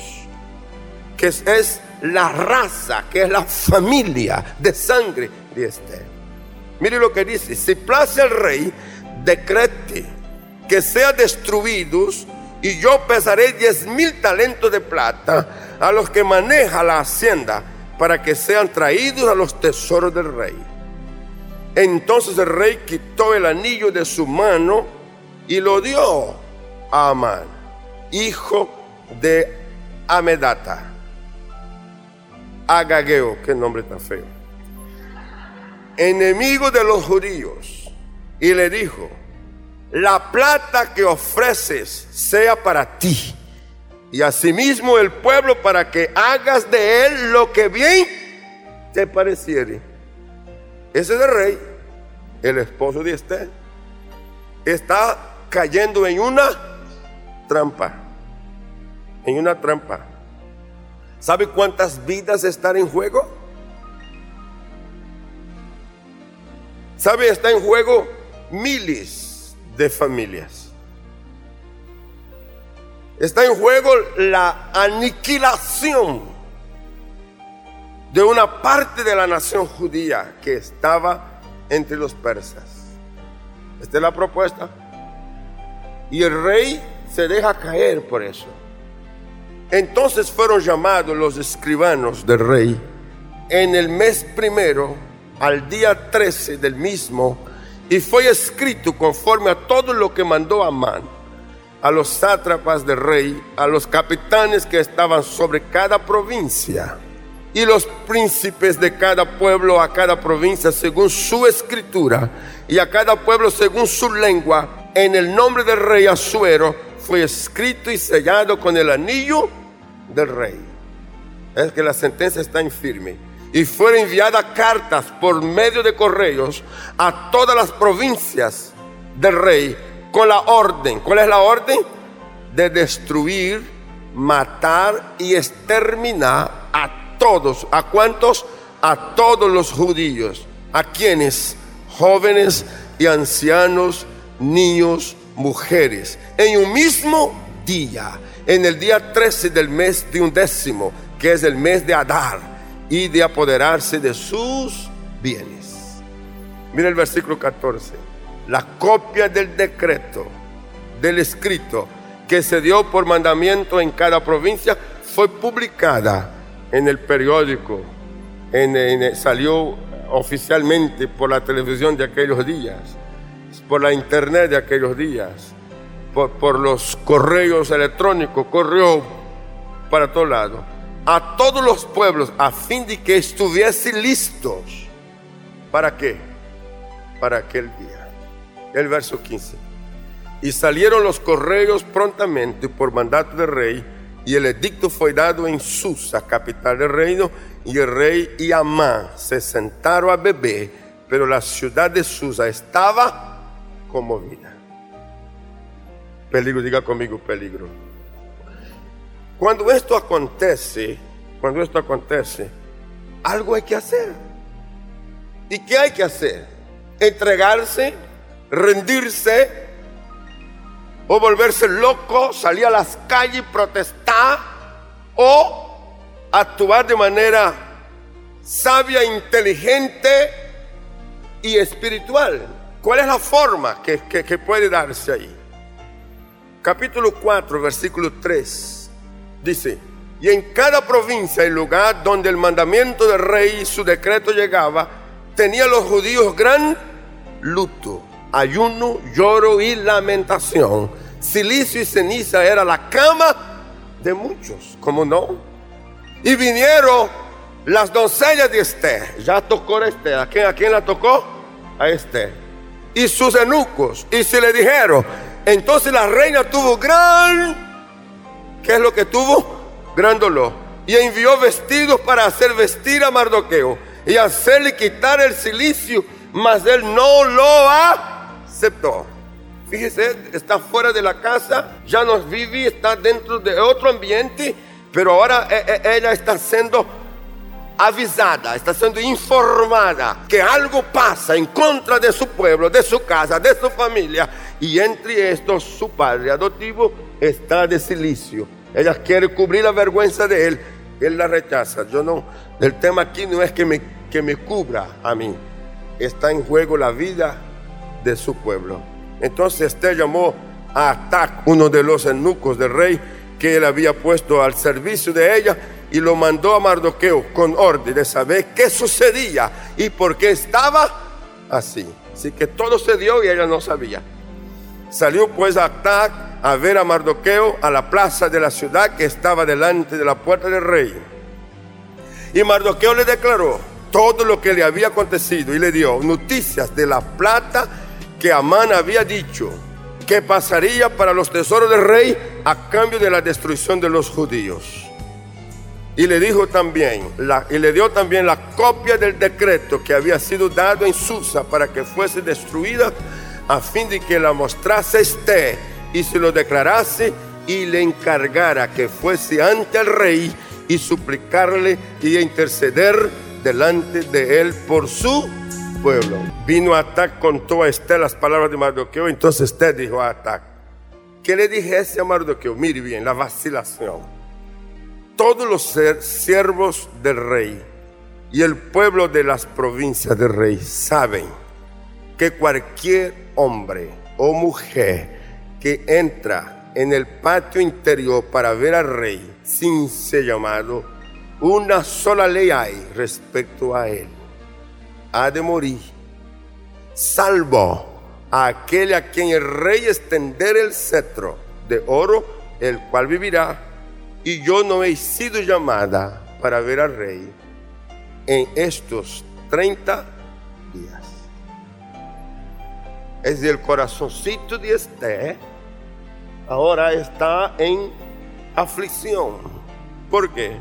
que 1.17 1.29
es, 1.29 1.81
la 2.03 2.31
raza, 2.31 3.05
que 3.11 3.23
es 3.23 3.29
la 3.29 3.45
familia 3.45 4.57
de 4.59 4.75
sangre 4.75 5.31
de 5.55 5.67
Esther. 5.67 6.05
Mire 6.81 6.99
lo 6.99 7.12
que 7.12 7.25
dice, 7.25 7.55
si 7.55 7.77
place 7.77 8.21
al 8.21 8.31
rey, 8.31 8.73
decrete 9.25 10.05
que 10.69 10.83
sean 10.83 11.17
destruidos 11.17 12.27
y 12.61 12.79
yo 12.81 13.07
pesaré 13.07 13.53
diez 13.53 13.87
mil 13.87 14.21
talentos 14.21 14.73
de 14.73 14.81
plata 14.81 15.77
a 15.79 15.93
los 15.93 16.11
que 16.11 16.25
maneja 16.25 16.83
la 16.83 16.99
hacienda 16.99 17.62
para 17.99 18.21
que 18.21 18.35
sean 18.35 18.69
traídos 18.69 19.29
a 19.29 19.35
los 19.35 19.61
tesoros 19.61 20.12
del 20.12 20.35
rey. 20.35 20.57
Entonces 21.75 22.37
el 22.38 22.47
rey 22.47 22.81
quitó 22.85 23.35
el 23.35 23.47
anillo 23.47 23.93
de 23.93 24.05
su 24.05 24.27
mano 24.27 24.87
y 25.47 25.61
lo 25.61 25.81
dio 25.81 26.42
Amán, 26.93 27.45
hijo 28.11 28.71
de 29.19 29.51
Amedata. 30.07 30.91
Agageo, 32.67 33.39
qué 33.43 33.55
nombre 33.55 33.83
tan 33.83 33.99
feo. 33.99 34.27
Enemigo 35.97 36.71
de 36.71 36.85
los 36.85 37.03
judíos. 37.05 37.91
Y 38.39 38.53
le 38.53 38.69
dijo, 38.69 39.09
la 39.91 40.31
plata 40.31 40.93
que 40.93 41.05
ofreces 41.05 42.09
sea 42.11 42.63
para 42.63 42.99
ti. 42.99 43.35
Y 44.11 44.21
asimismo 44.21 44.99
el 44.99 45.11
pueblo 45.11 45.63
para 45.63 45.91
que 45.91 46.11
hagas 46.15 46.71
de 46.71 47.07
él 47.07 47.33
lo 47.33 47.53
que 47.53 47.69
bien 47.69 48.07
te 48.93 49.07
pareciere. 49.07 49.81
Ese 50.93 51.15
es 51.15 51.21
el 51.21 51.35
rey, 51.35 51.59
el 52.43 52.59
esposo 52.59 53.03
de 53.03 53.13
Esther. 53.13 53.49
Está 54.67 55.17
cayendo 55.49 56.07
en 56.07 56.21
una 56.21 56.72
trampa, 57.53 57.93
en 59.27 59.38
una 59.38 59.61
trampa. 59.61 60.01
¿Sabe 61.21 61.47
cuántas 61.47 62.05
vidas 62.07 62.45
están 62.45 62.79
en 62.79 62.88
juego? 62.88 63.29
¿Sabe? 66.97 67.29
Está 67.29 67.51
en 67.51 67.61
juego 67.61 68.09
miles 68.51 69.55
de 69.77 69.91
familias. 69.91 70.71
Está 73.21 73.45
en 73.45 73.55
juego 73.55 73.91
la 74.17 74.71
aniquilación 74.73 76.23
de 78.15 78.23
una 78.23 78.62
parte 78.62 79.05
de 79.05 79.15
la 79.15 79.27
nación 79.27 79.67
judía 79.67 80.37
que 80.43 80.55
estaba 80.55 81.41
entre 81.69 81.99
los 81.99 82.15
persas. 82.15 82.65
Esta 83.83 83.99
es 83.99 84.03
la 84.03 84.12
propuesta. 84.12 84.71
Y 86.11 86.23
el 86.23 86.43
rey 86.43 86.83
se 87.14 87.29
deja 87.29 87.55
caer 87.55 88.07
por 88.07 88.22
eso. 88.22 88.46
Entonces 89.70 90.31
fueron 90.31 90.61
llamados 90.61 91.16
los 91.16 91.37
escribanos 91.38 92.27
del 92.27 92.38
rey 92.38 92.81
en 93.48 93.75
el 93.75 93.88
mes 93.90 94.25
primero, 94.35 94.96
al 95.38 95.68
día 95.68 96.11
13 96.11 96.57
del 96.57 96.75
mismo, 96.75 97.38
y 97.90 98.01
fue 98.01 98.29
escrito 98.29 98.94
conforme 98.96 99.51
a 99.51 99.55
todo 99.55 99.92
lo 99.92 100.14
que 100.14 100.25
mandó 100.25 100.62
Amán, 100.62 101.03
a 101.83 101.90
los 101.90 102.09
sátrapas 102.09 102.87
del 102.87 102.96
rey, 102.96 103.42
a 103.57 103.66
los 103.66 103.87
capitanes 103.87 104.64
que 104.64 104.81
estaban 104.81 105.22
sobre 105.22 105.64
cada 105.64 105.98
provincia, 105.98 106.96
y 107.53 107.66
los 107.66 107.85
príncipes 108.07 108.81
de 108.81 108.96
cada 108.96 109.38
pueblo 109.38 109.83
a 109.83 109.92
cada 109.92 110.18
provincia 110.18 110.72
según 110.72 111.11
su 111.11 111.46
escritura, 111.46 112.31
y 112.66 112.79
a 112.79 112.88
cada 112.88 113.16
pueblo 113.16 113.51
según 113.51 113.87
su 113.87 114.11
lengua, 114.14 114.90
en 114.94 115.14
el 115.14 115.35
nombre 115.35 115.62
del 115.64 115.79
rey 115.79 116.07
Asuero, 116.07 116.75
fue 117.07 117.23
escrito 117.23 117.91
y 117.91 117.99
sellado 117.99 118.59
con 118.59 118.77
el 118.77 118.91
anillo 118.91 119.49
del 120.15 120.29
rey. 120.29 120.61
Es 121.55 121.73
que 121.73 121.83
la 121.83 121.93
sentencia 121.93 122.41
está 122.41 122.61
en 122.61 122.71
firme. 122.71 123.17
Y 123.53 123.65
fueron 123.65 124.01
enviadas 124.01 124.45
cartas 124.55 125.07
por 125.21 125.43
medio 125.43 125.83
de 125.83 125.95
correos 125.95 126.62
a 126.97 127.31
todas 127.31 127.55
las 127.55 127.71
provincias 127.73 128.73
del 129.17 129.38
rey 129.38 129.77
con 130.11 130.29
la 130.29 130.41
orden. 130.41 131.01
¿Cuál 131.01 131.19
es 131.19 131.29
la 131.29 131.38
orden? 131.38 131.81
De 132.55 132.71
destruir 132.71 133.62
matar 134.15 135.15
y 135.19 135.35
exterminar 135.35 136.69
a 136.73 137.17
todos. 137.19 137.67
¿A 137.71 137.83
cuántos? 137.85 138.47
A 138.81 139.15
todos 139.15 139.51
los 139.51 139.73
judíos. 139.73 140.47
¿A 140.73 140.85
quienes? 140.85 141.57
Jóvenes 141.91 142.65
y 142.99 143.07
ancianos, 143.07 144.07
niños, 144.38 145.15
mujeres. 145.37 146.18
En 146.37 146.64
un 146.64 146.73
mismo 146.73 147.33
día, 147.64 148.18
en 148.47 148.64
el 148.64 148.79
día 148.79 149.12
13 149.12 149.51
del 149.51 149.68
mes 149.68 150.07
de 150.12 150.21
un 150.21 150.33
décimo, 150.33 150.92
que 151.18 151.33
es 151.33 151.42
el 151.45 151.57
mes 151.57 151.87
de 151.87 151.95
Adar, 151.95 152.53
y 152.88 153.09
de 153.09 153.23
apoderarse 153.23 153.99
de 153.99 154.12
sus 154.12 154.90
bienes. 155.23 156.03
Mira 156.75 156.88
el 156.88 156.95
versículo 156.95 157.38
14. 157.38 157.95
La 158.49 158.66
copia 158.79 159.31
del 159.31 159.57
decreto, 159.57 160.27
del 161.01 161.18
escrito, 161.18 161.88
que 162.29 162.42
se 162.42 162.61
dio 162.61 162.90
por 162.90 163.07
mandamiento 163.07 163.81
en 163.81 163.92
cada 163.92 164.23
provincia, 164.23 164.77
fue 165.03 165.29
publicada 165.29 166.35
en 166.71 166.88
el 166.88 166.99
periódico, 166.99 167.81
en, 168.53 169.16
salió 169.16 169.77
oficialmente 170.11 171.09
por 171.09 171.31
la 171.31 171.42
televisión 171.42 171.97
de 171.97 172.05
aquellos 172.05 172.45
días, 172.45 172.97
por 173.73 173.81
la 173.81 173.91
internet 173.91 174.51
de 174.51 174.59
aquellos 174.59 174.95
días, 174.95 175.55
por, 176.13 176.59
los 176.59 176.95
correos 177.07 177.71
electrónicos, 177.71 178.47
corrió 178.49 179.03
para 179.89 180.13
todo 180.13 180.27
lado, 180.27 180.63
a 181.07 181.37
todos 181.39 181.65
los 181.65 181.87
pueblos, 181.87 182.31
a 182.37 182.53
fin 182.53 182.87
de 182.87 183.01
que 183.01 183.17
estuviesen 183.17 184.03
listos. 184.03 184.61
¿Para 185.71 185.97
qué? 185.97 186.19
Para 187.19 187.39
aquel 187.39 187.71
día. 187.79 188.11
El 188.75 188.89
verso 188.89 189.23
15. 189.23 189.57
Y 190.43 190.53
salieron 190.53 191.03
los 191.03 191.19
correos 191.19 191.83
prontamente 191.83 192.69
por 192.69 192.93
mandato 192.93 193.39
del 193.39 193.49
rey, 193.49 193.85
y 194.27 194.35
el 194.35 194.45
edicto 194.45 194.91
fue 194.91 195.15
dado 195.15 195.49
en 195.49 195.59
Susa, 195.59 196.21
capital 196.27 196.77
del 196.77 196.91
reino, 196.91 197.31
y 197.65 197.79
el 197.79 197.87
rey 197.87 198.37
y 198.39 198.53
Amán 198.53 199.13
se 199.17 199.41
sentaron 199.41 200.11
a 200.11 200.17
beber, 200.17 200.69
pero 201.09 201.27
la 201.27 201.41
ciudad 201.41 201.91
de 201.91 202.05
Susa 202.05 202.47
estaba 202.49 203.32
conmovida. 203.93 204.55
Peligro, 206.31 206.63
diga 206.63 206.81
conmigo, 206.81 207.19
peligro. 207.19 207.69
Cuando 209.39 209.71
esto 209.71 209.97
acontece, 209.97 210.99
cuando 211.41 211.63
esto 211.63 211.79
acontece, 211.79 212.49
algo 213.23 213.55
hay 213.55 213.63
que 213.63 213.77
hacer. 213.77 214.13
¿Y 215.51 215.59
qué 215.59 215.77
hay 215.77 215.91
que 215.91 216.03
hacer? 216.03 216.47
Entregarse, 216.99 217.93
rendirse, 218.51 219.63
o 221.09 221.21
volverse 221.21 221.69
loco, 221.69 222.33
salir 222.33 222.65
a 222.65 222.71
las 222.71 222.97
calles, 223.07 223.43
protestar 223.53 224.39
o 225.15 225.99
actuar 226.31 226.87
de 226.87 226.97
manera 226.97 227.53
sabia, 228.43 229.05
inteligente 229.05 230.31
y 231.43 231.57
espiritual. 231.57 232.47
¿Cuál 232.83 233.01
es 233.01 233.07
la 233.07 233.18
forma 233.18 233.81
que, 233.83 234.01
que 234.01 234.38
puede 234.38 234.68
darse 234.68 235.12
ahí? 235.12 235.37
Capítulo 236.61 237.14
4, 237.14 237.61
versículo 237.61 238.12
3, 238.21 238.90
dice, 239.42 239.79
y 240.21 240.29
en 240.29 240.53
cada 240.53 240.87
provincia 240.87 241.45
y 241.45 241.51
lugar 241.51 242.03
donde 242.03 242.29
el 242.29 242.37
mandamiento 242.37 243.07
del 243.09 243.18
rey 243.18 243.61
y 243.62 243.64
su 243.64 243.83
decreto 243.83 244.31
llegaba, 244.33 244.88
tenía 245.35 245.66
los 245.66 245.85
judíos 245.85 246.37
gran 246.37 246.77
luto 247.40 248.03
ayuno, 248.33 249.01
lloro 249.14 249.61
y 249.61 249.77
lamentación. 249.77 250.90
Silicio 251.21 251.83
y 251.83 251.85
ceniza 251.85 252.45
era 252.45 252.64
la 252.64 252.88
cama 252.88 253.37
de 254.03 254.12
muchos, 254.14 254.77
¿cómo 254.81 255.05
no? 255.05 255.37
Y 256.25 256.35
vinieron 256.35 257.09
las 257.66 257.92
doncellas 257.92 258.51
de 258.51 258.61
Esther. 258.61 259.18
Ya 259.18 259.40
tocó 259.40 259.77
a 259.79 259.88
Esther. 259.88 260.14
¿A 260.18 260.27
quién, 260.29 260.47
¿A 260.47 260.53
quién 260.53 260.73
la 260.73 260.85
tocó? 260.85 261.25
A 261.79 261.88
Esther. 261.88 262.42
Y 262.95 263.09
sus 263.09 263.35
eunucos. 263.35 264.07
Y 264.11 264.25
se 264.25 264.41
le 264.41 264.53
dijeron. 264.53 265.05
Entonces 265.45 265.93
la 265.93 266.07
reina 266.07 266.45
tuvo 266.45 266.77
gran. 266.77 267.57
¿Qué 268.63 268.75
es 268.75 268.81
lo 268.81 268.93
que 268.93 269.05
tuvo? 269.05 269.93
Gran 269.97 270.19
dolor. 270.19 270.53
Y 270.87 270.97
envió 270.97 271.39
vestidos 271.39 272.01
para 272.01 272.27
hacer 272.27 272.55
vestir 272.55 273.03
a 273.05 273.11
Mardoqueo. 273.11 273.79
Y 274.07 274.17
hacerle 274.17 274.77
quitar 274.77 275.21
el 275.21 275.35
silicio. 275.35 276.05
Mas 276.33 276.65
él 276.67 276.83
no 276.95 277.25
lo 277.25 277.69
aceptó. 277.69 279.07
Fíjese, 279.73 280.15
está 280.35 280.59
fuera 280.59 280.93
de 280.93 281.01
la 281.01 281.19
casa, 281.23 281.79
ya 281.87 282.05
no 282.05 282.19
vive, 282.21 282.67
está 282.67 282.95
dentro 282.95 283.39
de 283.39 283.59
otro 283.59 283.89
ambiente, 283.89 284.55
pero 284.93 285.15
ahora 285.15 285.49
eh, 285.51 285.65
eh, 285.67 285.97
ella 285.97 286.13
está 286.13 286.37
siendo 286.37 286.87
avisada, 287.87 288.55
está 288.55 288.73
siendo 288.73 289.01
informada 289.01 290.25
que 290.29 290.40
algo 290.40 290.83
pasa 290.83 291.35
en 291.35 291.47
contra 291.47 291.99
de 291.99 292.12
su 292.12 292.29
pueblo, 292.29 292.71
de 292.71 292.83
su 292.83 293.05
casa, 293.05 293.40
de 293.40 293.55
su 293.55 293.68
familia, 293.71 294.29
y 294.61 294.79
entre 294.79 295.33
estos 295.33 295.64
su 295.64 295.90
padre 295.90 296.31
adoptivo 296.31 296.92
está 297.21 297.66
de 297.66 297.79
silicio. 297.79 298.47
Ella 298.75 298.95
quiere 298.95 299.29
cubrir 299.29 299.64
la 299.64 299.73
vergüenza 299.73 300.29
de 300.29 300.47
él, 300.47 300.61
él 301.01 301.18
la 301.18 301.27
rechaza. 301.27 301.87
Yo 301.90 302.03
no, 302.03 302.25
el 302.61 302.79
tema 302.79 303.03
aquí 303.03 303.27
no 303.27 303.42
es 303.42 303.53
que 303.53 303.64
me, 303.64 303.81
que 304.11 304.23
me 304.23 304.37
cubra 304.37 304.87
a 305.03 305.14
mí, 305.14 305.35
está 305.99 306.31
en 306.31 306.45
juego 306.45 306.77
la 306.77 306.90
vida 306.90 307.37
de 308.05 308.14
su 308.16 308.35
pueblo. 308.37 308.81
Entonces 309.21 309.75
Esther 309.75 309.97
llamó 309.97 310.35
a 310.75 310.90
Atac, 310.90 311.47
uno 311.47 311.68
de 311.68 311.83
los 311.83 312.07
eunucos 312.07 312.59
del 312.59 312.73
rey, 312.73 313.01
que 313.38 313.57
él 313.57 313.64
había 313.64 313.92
puesto 313.92 314.40
al 314.40 314.55
servicio 314.55 315.12
de 315.12 315.37
ella, 315.37 315.57
y 315.93 316.01
lo 316.01 316.17
mandó 316.17 316.55
a 316.55 316.61
Mardoqueo 316.61 317.33
con 317.35 317.55
orden 317.57 317.95
de 317.95 318.05
saber 318.05 318.47
qué 318.55 318.71
sucedía 318.71 319.73
y 319.77 319.91
por 319.91 320.17
qué 320.17 320.31
estaba 320.31 320.91
así. 321.51 321.87
Así 322.13 322.33
que 322.33 322.47
todo 322.47 322.79
se 322.79 322.97
dio 322.97 323.23
y 323.23 323.29
ella 323.29 323.47
no 323.47 323.61
sabía. 323.61 324.03
Salió 324.91 325.29
pues 325.29 325.57
Atac 325.57 326.13
a 326.43 326.57
ver 326.57 326.79
a 326.79 326.85
Mardoqueo 326.85 327.59
a 327.61 327.71
la 327.71 327.91
plaza 327.91 328.31
de 328.31 328.41
la 328.41 328.51
ciudad 328.51 328.97
que 328.97 329.05
estaba 329.05 329.45
delante 329.45 329.99
de 329.99 330.05
la 330.05 330.15
puerta 330.15 330.49
del 330.49 330.63
rey. 330.63 330.95
Y 332.33 332.43
Mardoqueo 332.43 332.95
le 332.95 333.05
declaró 333.05 333.61
todo 333.91 334.25
lo 334.25 334.41
que 334.41 334.55
le 334.55 334.65
había 334.65 334.89
acontecido 334.89 335.55
y 335.55 335.59
le 335.59 335.71
dio 335.71 336.01
noticias 336.03 336.75
de 336.75 336.87
la 336.87 337.03
plata 337.03 337.69
que 338.19 338.33
Amán 338.33 338.73
había 338.73 339.05
dicho 339.05 339.51
que 340.07 340.23
pasaría 340.23 340.97
para 340.97 341.13
los 341.13 341.31
tesoros 341.31 341.69
del 341.69 341.83
rey 341.83 342.41
a 342.45 342.71
cambio 342.71 342.99
de 342.99 343.11
la 343.11 343.21
destrucción 343.21 343.79
de 343.79 343.91
los 343.91 344.09
judíos. 344.09 344.92
Y 345.95 346.07
le 346.07 346.19
dijo 346.19 346.47
también, 346.47 347.07
y 347.51 347.59
le 347.59 347.73
dio 347.73 347.91
también 347.91 348.25
la 348.25 348.53
copia 348.57 348.97
del 348.97 349.19
decreto 349.19 349.85
que 349.85 349.93
había 349.93 350.19
sido 350.19 350.49
dado 350.49 350.87
en 350.87 350.95
Susa 350.95 351.45
para 351.45 351.69
que 351.69 351.85
fuese 351.85 352.23
destruida, 352.23 352.93
a 353.49 353.61
fin 353.61 353.89
de 353.91 354.01
que 354.01 354.19
la 354.19 354.33
mostrase 354.33 355.01
este 355.01 355.59
y 355.93 356.03
se 356.03 356.19
lo 356.19 356.33
declarase 356.33 357.13
y 357.47 357.67
le 357.67 357.83
encargara 357.83 358.73
que 358.73 358.89
fuese 358.89 359.43
ante 359.43 359.79
el 359.79 359.87
rey 359.87 360.35
y 360.69 360.79
suplicarle 360.79 361.77
y 362.01 362.17
interceder 362.17 363.11
delante 363.45 364.01
de 364.01 364.41
él 364.41 364.55
por 364.67 364.89
su 364.89 365.29
pueblo. 365.83 366.17
Vino 366.47 366.75
Atac, 366.75 367.19
contó 367.19 367.65
a 367.65 367.69
Esther 367.69 368.01
las 368.01 368.15
palabras 368.15 368.51
de 368.51 368.57
Mardoqueo. 368.57 369.09
Entonces 369.09 369.53
Esther 369.53 369.77
dijo 369.77 370.01
a 370.01 370.11
Atac, 370.11 370.43
que 371.23 371.37
le 371.37 371.49
dijese 371.49 372.01
a 372.01 372.05
Mardoqueo, 372.05 372.55
mire 372.55 372.81
bien, 372.81 373.05
la 373.05 373.13
vacilación. 373.13 374.22
Todos 375.25 375.49
los 375.49 376.05
siervos 376.05 376.89
del 377.01 377.17
rey 377.17 377.63
y 378.33 378.43
el 378.43 378.57
pueblo 378.57 379.07
de 379.07 379.23
las 379.23 379.47
provincias 379.47 380.19
del 380.19 380.31
rey 380.35 380.59
saben 380.59 381.27
que 382.19 382.33
cualquier 382.33 383.15
hombre 383.37 383.91
o 384.17 384.33
mujer 384.33 385.21
que 385.61 385.85
entra 385.87 386.73
en 386.75 386.93
el 386.93 387.07
patio 387.07 387.61
interior 387.61 388.25
para 388.33 388.53
ver 388.55 388.75
al 388.75 388.89
rey 388.97 389.37
sin 389.45 389.89
ser 389.89 390.25
llamado, 390.25 390.83
una 391.41 391.85
sola 391.85 392.27
ley 392.27 392.51
hay 392.51 392.85
respecto 392.97 393.77
a 393.77 393.89
él. 393.89 394.09
Ha 395.13 395.31
de 395.31 395.41
morir, 395.41 395.79
salvo 396.95 398.03
a 398.29 398.49
aquel 398.49 398.93
a 398.93 399.13
quien 399.13 399.29
el 399.29 399.49
rey 399.49 399.85
extender 399.85 400.57
el 400.57 400.75
cetro 400.75 401.39
de 401.69 401.81
oro, 401.87 402.27
el 402.59 402.81
cual 402.91 403.07
vivirá, 403.07 403.72
y 404.25 404.43
yo 404.43 404.63
no 404.63 404.85
he 404.85 404.97
sido 404.97 405.41
llamada 405.41 406.23
para 406.41 406.61
ver 406.61 406.81
al 406.81 406.97
rey 406.97 407.33
en 408.27 408.49
estos 408.55 409.25
30 409.51 410.05
días. 410.73 411.03
Es 413.23 413.43
el 413.43 413.61
corazoncito 413.61 414.59
de 414.59 414.75
este 414.75 415.39
ahora 416.49 416.93
está 416.93 417.55
en 417.59 417.91
aflicción. 418.55 419.39
¿Por 420.11 420.33
qué? 420.35 420.57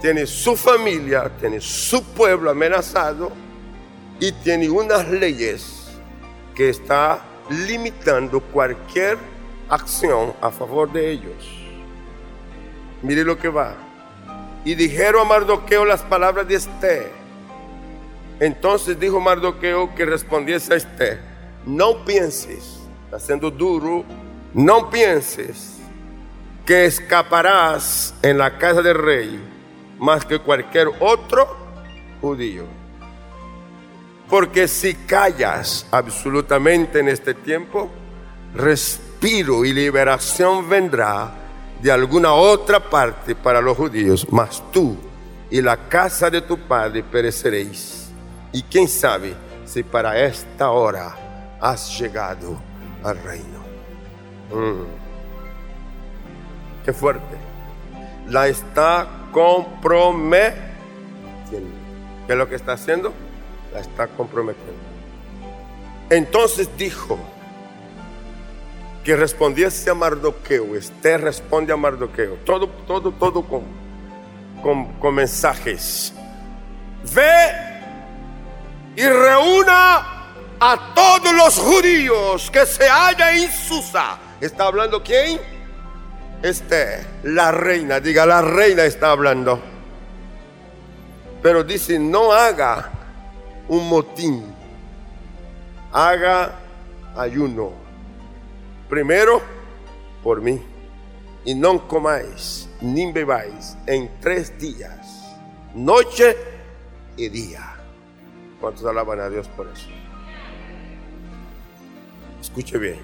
Tiene 0.00 0.26
su 0.26 0.56
familia, 0.56 1.30
tiene 1.40 1.60
su 1.60 2.02
pueblo 2.02 2.50
amenazado 2.50 3.32
y 4.20 4.32
tiene 4.32 4.68
unas 4.68 5.08
leyes 5.08 5.90
que 6.54 6.68
está 6.68 7.20
limitando 7.48 8.40
cualquier 8.40 9.18
acción 9.68 10.32
a 10.40 10.50
favor 10.50 10.92
de 10.92 11.10
ellos. 11.10 11.61
Mire 13.02 13.24
lo 13.24 13.36
que 13.36 13.48
va. 13.48 13.74
Y 14.64 14.74
dijeron 14.74 15.22
a 15.22 15.28
Mardoqueo 15.28 15.84
las 15.84 16.02
palabras 16.02 16.46
de 16.46 16.54
Esther. 16.54 17.10
Entonces 18.38 18.98
dijo 18.98 19.20
Mardoqueo 19.20 19.94
que 19.94 20.04
respondiese 20.04 20.74
a 20.74 20.76
Esther, 20.76 21.20
no 21.66 22.04
pienses, 22.04 22.80
está 23.04 23.18
siendo 23.18 23.50
duro, 23.50 24.04
no 24.54 24.90
pienses 24.90 25.78
que 26.66 26.86
escaparás 26.86 28.14
en 28.22 28.38
la 28.38 28.58
casa 28.58 28.82
del 28.82 28.96
rey 28.96 29.40
más 29.98 30.24
que 30.24 30.38
cualquier 30.38 30.88
otro 31.00 31.56
judío. 32.20 32.64
Porque 34.28 34.66
si 34.66 34.94
callas 34.94 35.86
absolutamente 35.90 37.00
en 37.00 37.08
este 37.08 37.34
tiempo, 37.34 37.90
respiro 38.54 39.64
y 39.64 39.72
liberación 39.72 40.68
vendrá 40.68 41.41
de 41.82 41.90
alguna 41.90 42.32
otra 42.32 42.78
parte 42.78 43.34
para 43.34 43.60
los 43.60 43.76
judíos, 43.76 44.24
mas 44.30 44.62
tú 44.70 44.96
y 45.50 45.60
la 45.60 45.76
casa 45.88 46.30
de 46.30 46.40
tu 46.40 46.56
padre 46.56 47.02
pereceréis. 47.02 48.08
Y 48.52 48.62
quién 48.62 48.86
sabe 48.86 49.34
si 49.64 49.82
para 49.82 50.16
esta 50.24 50.70
hora 50.70 51.56
has 51.60 51.98
llegado 51.98 52.56
al 53.02 53.20
reino. 53.22 53.58
Mm. 54.52 54.84
Qué 56.84 56.92
fuerte. 56.92 57.36
La 58.28 58.46
está 58.46 59.08
comprometiendo. 59.32 60.62
¿Qué 62.26 62.32
es 62.32 62.38
lo 62.38 62.48
que 62.48 62.54
está 62.54 62.74
haciendo? 62.74 63.12
La 63.72 63.80
está 63.80 64.06
comprometiendo. 64.06 64.80
Entonces 66.10 66.68
dijo, 66.76 67.18
que 69.04 69.16
respondiese 69.16 69.90
a 69.90 69.94
Mardoqueo. 69.94 70.76
Esther 70.76 71.20
responde 71.20 71.72
a 71.72 71.76
Mardoqueo. 71.76 72.38
Todo, 72.44 72.68
todo, 72.86 73.12
todo 73.12 73.42
con, 73.42 73.64
con, 75.00 75.14
mensajes. 75.14 76.12
Ve 77.12 77.50
y 78.94 79.02
reúna 79.02 80.28
a 80.60 80.92
todos 80.94 81.32
los 81.34 81.58
judíos 81.58 82.50
que 82.50 82.64
se 82.64 82.88
hallan 82.88 83.36
en 83.36 83.50
Susa. 83.50 84.18
¿Está 84.40 84.66
hablando 84.66 85.02
quién? 85.02 85.40
Esther, 86.42 87.04
la 87.24 87.50
reina. 87.50 87.98
Diga, 87.98 88.24
la 88.24 88.40
reina 88.42 88.84
está 88.84 89.10
hablando. 89.10 89.60
Pero 91.42 91.64
dice, 91.64 91.98
no 91.98 92.32
haga 92.32 92.90
un 93.68 93.88
motín. 93.88 94.54
Haga 95.92 96.52
ayuno 97.16 97.81
Primero, 98.92 99.40
por 100.22 100.42
mí. 100.42 100.62
Y 101.46 101.54
no 101.54 101.88
comáis 101.88 102.68
ni 102.82 103.10
bebáis 103.10 103.74
en 103.86 104.10
tres 104.20 104.58
días, 104.58 105.34
noche 105.74 106.36
y 107.16 107.30
día. 107.30 107.74
¿Cuántos 108.60 108.84
alaban 108.84 109.18
a 109.20 109.30
Dios 109.30 109.48
por 109.48 109.66
eso? 109.68 109.88
Escuche 112.38 112.76
bien. 112.76 113.00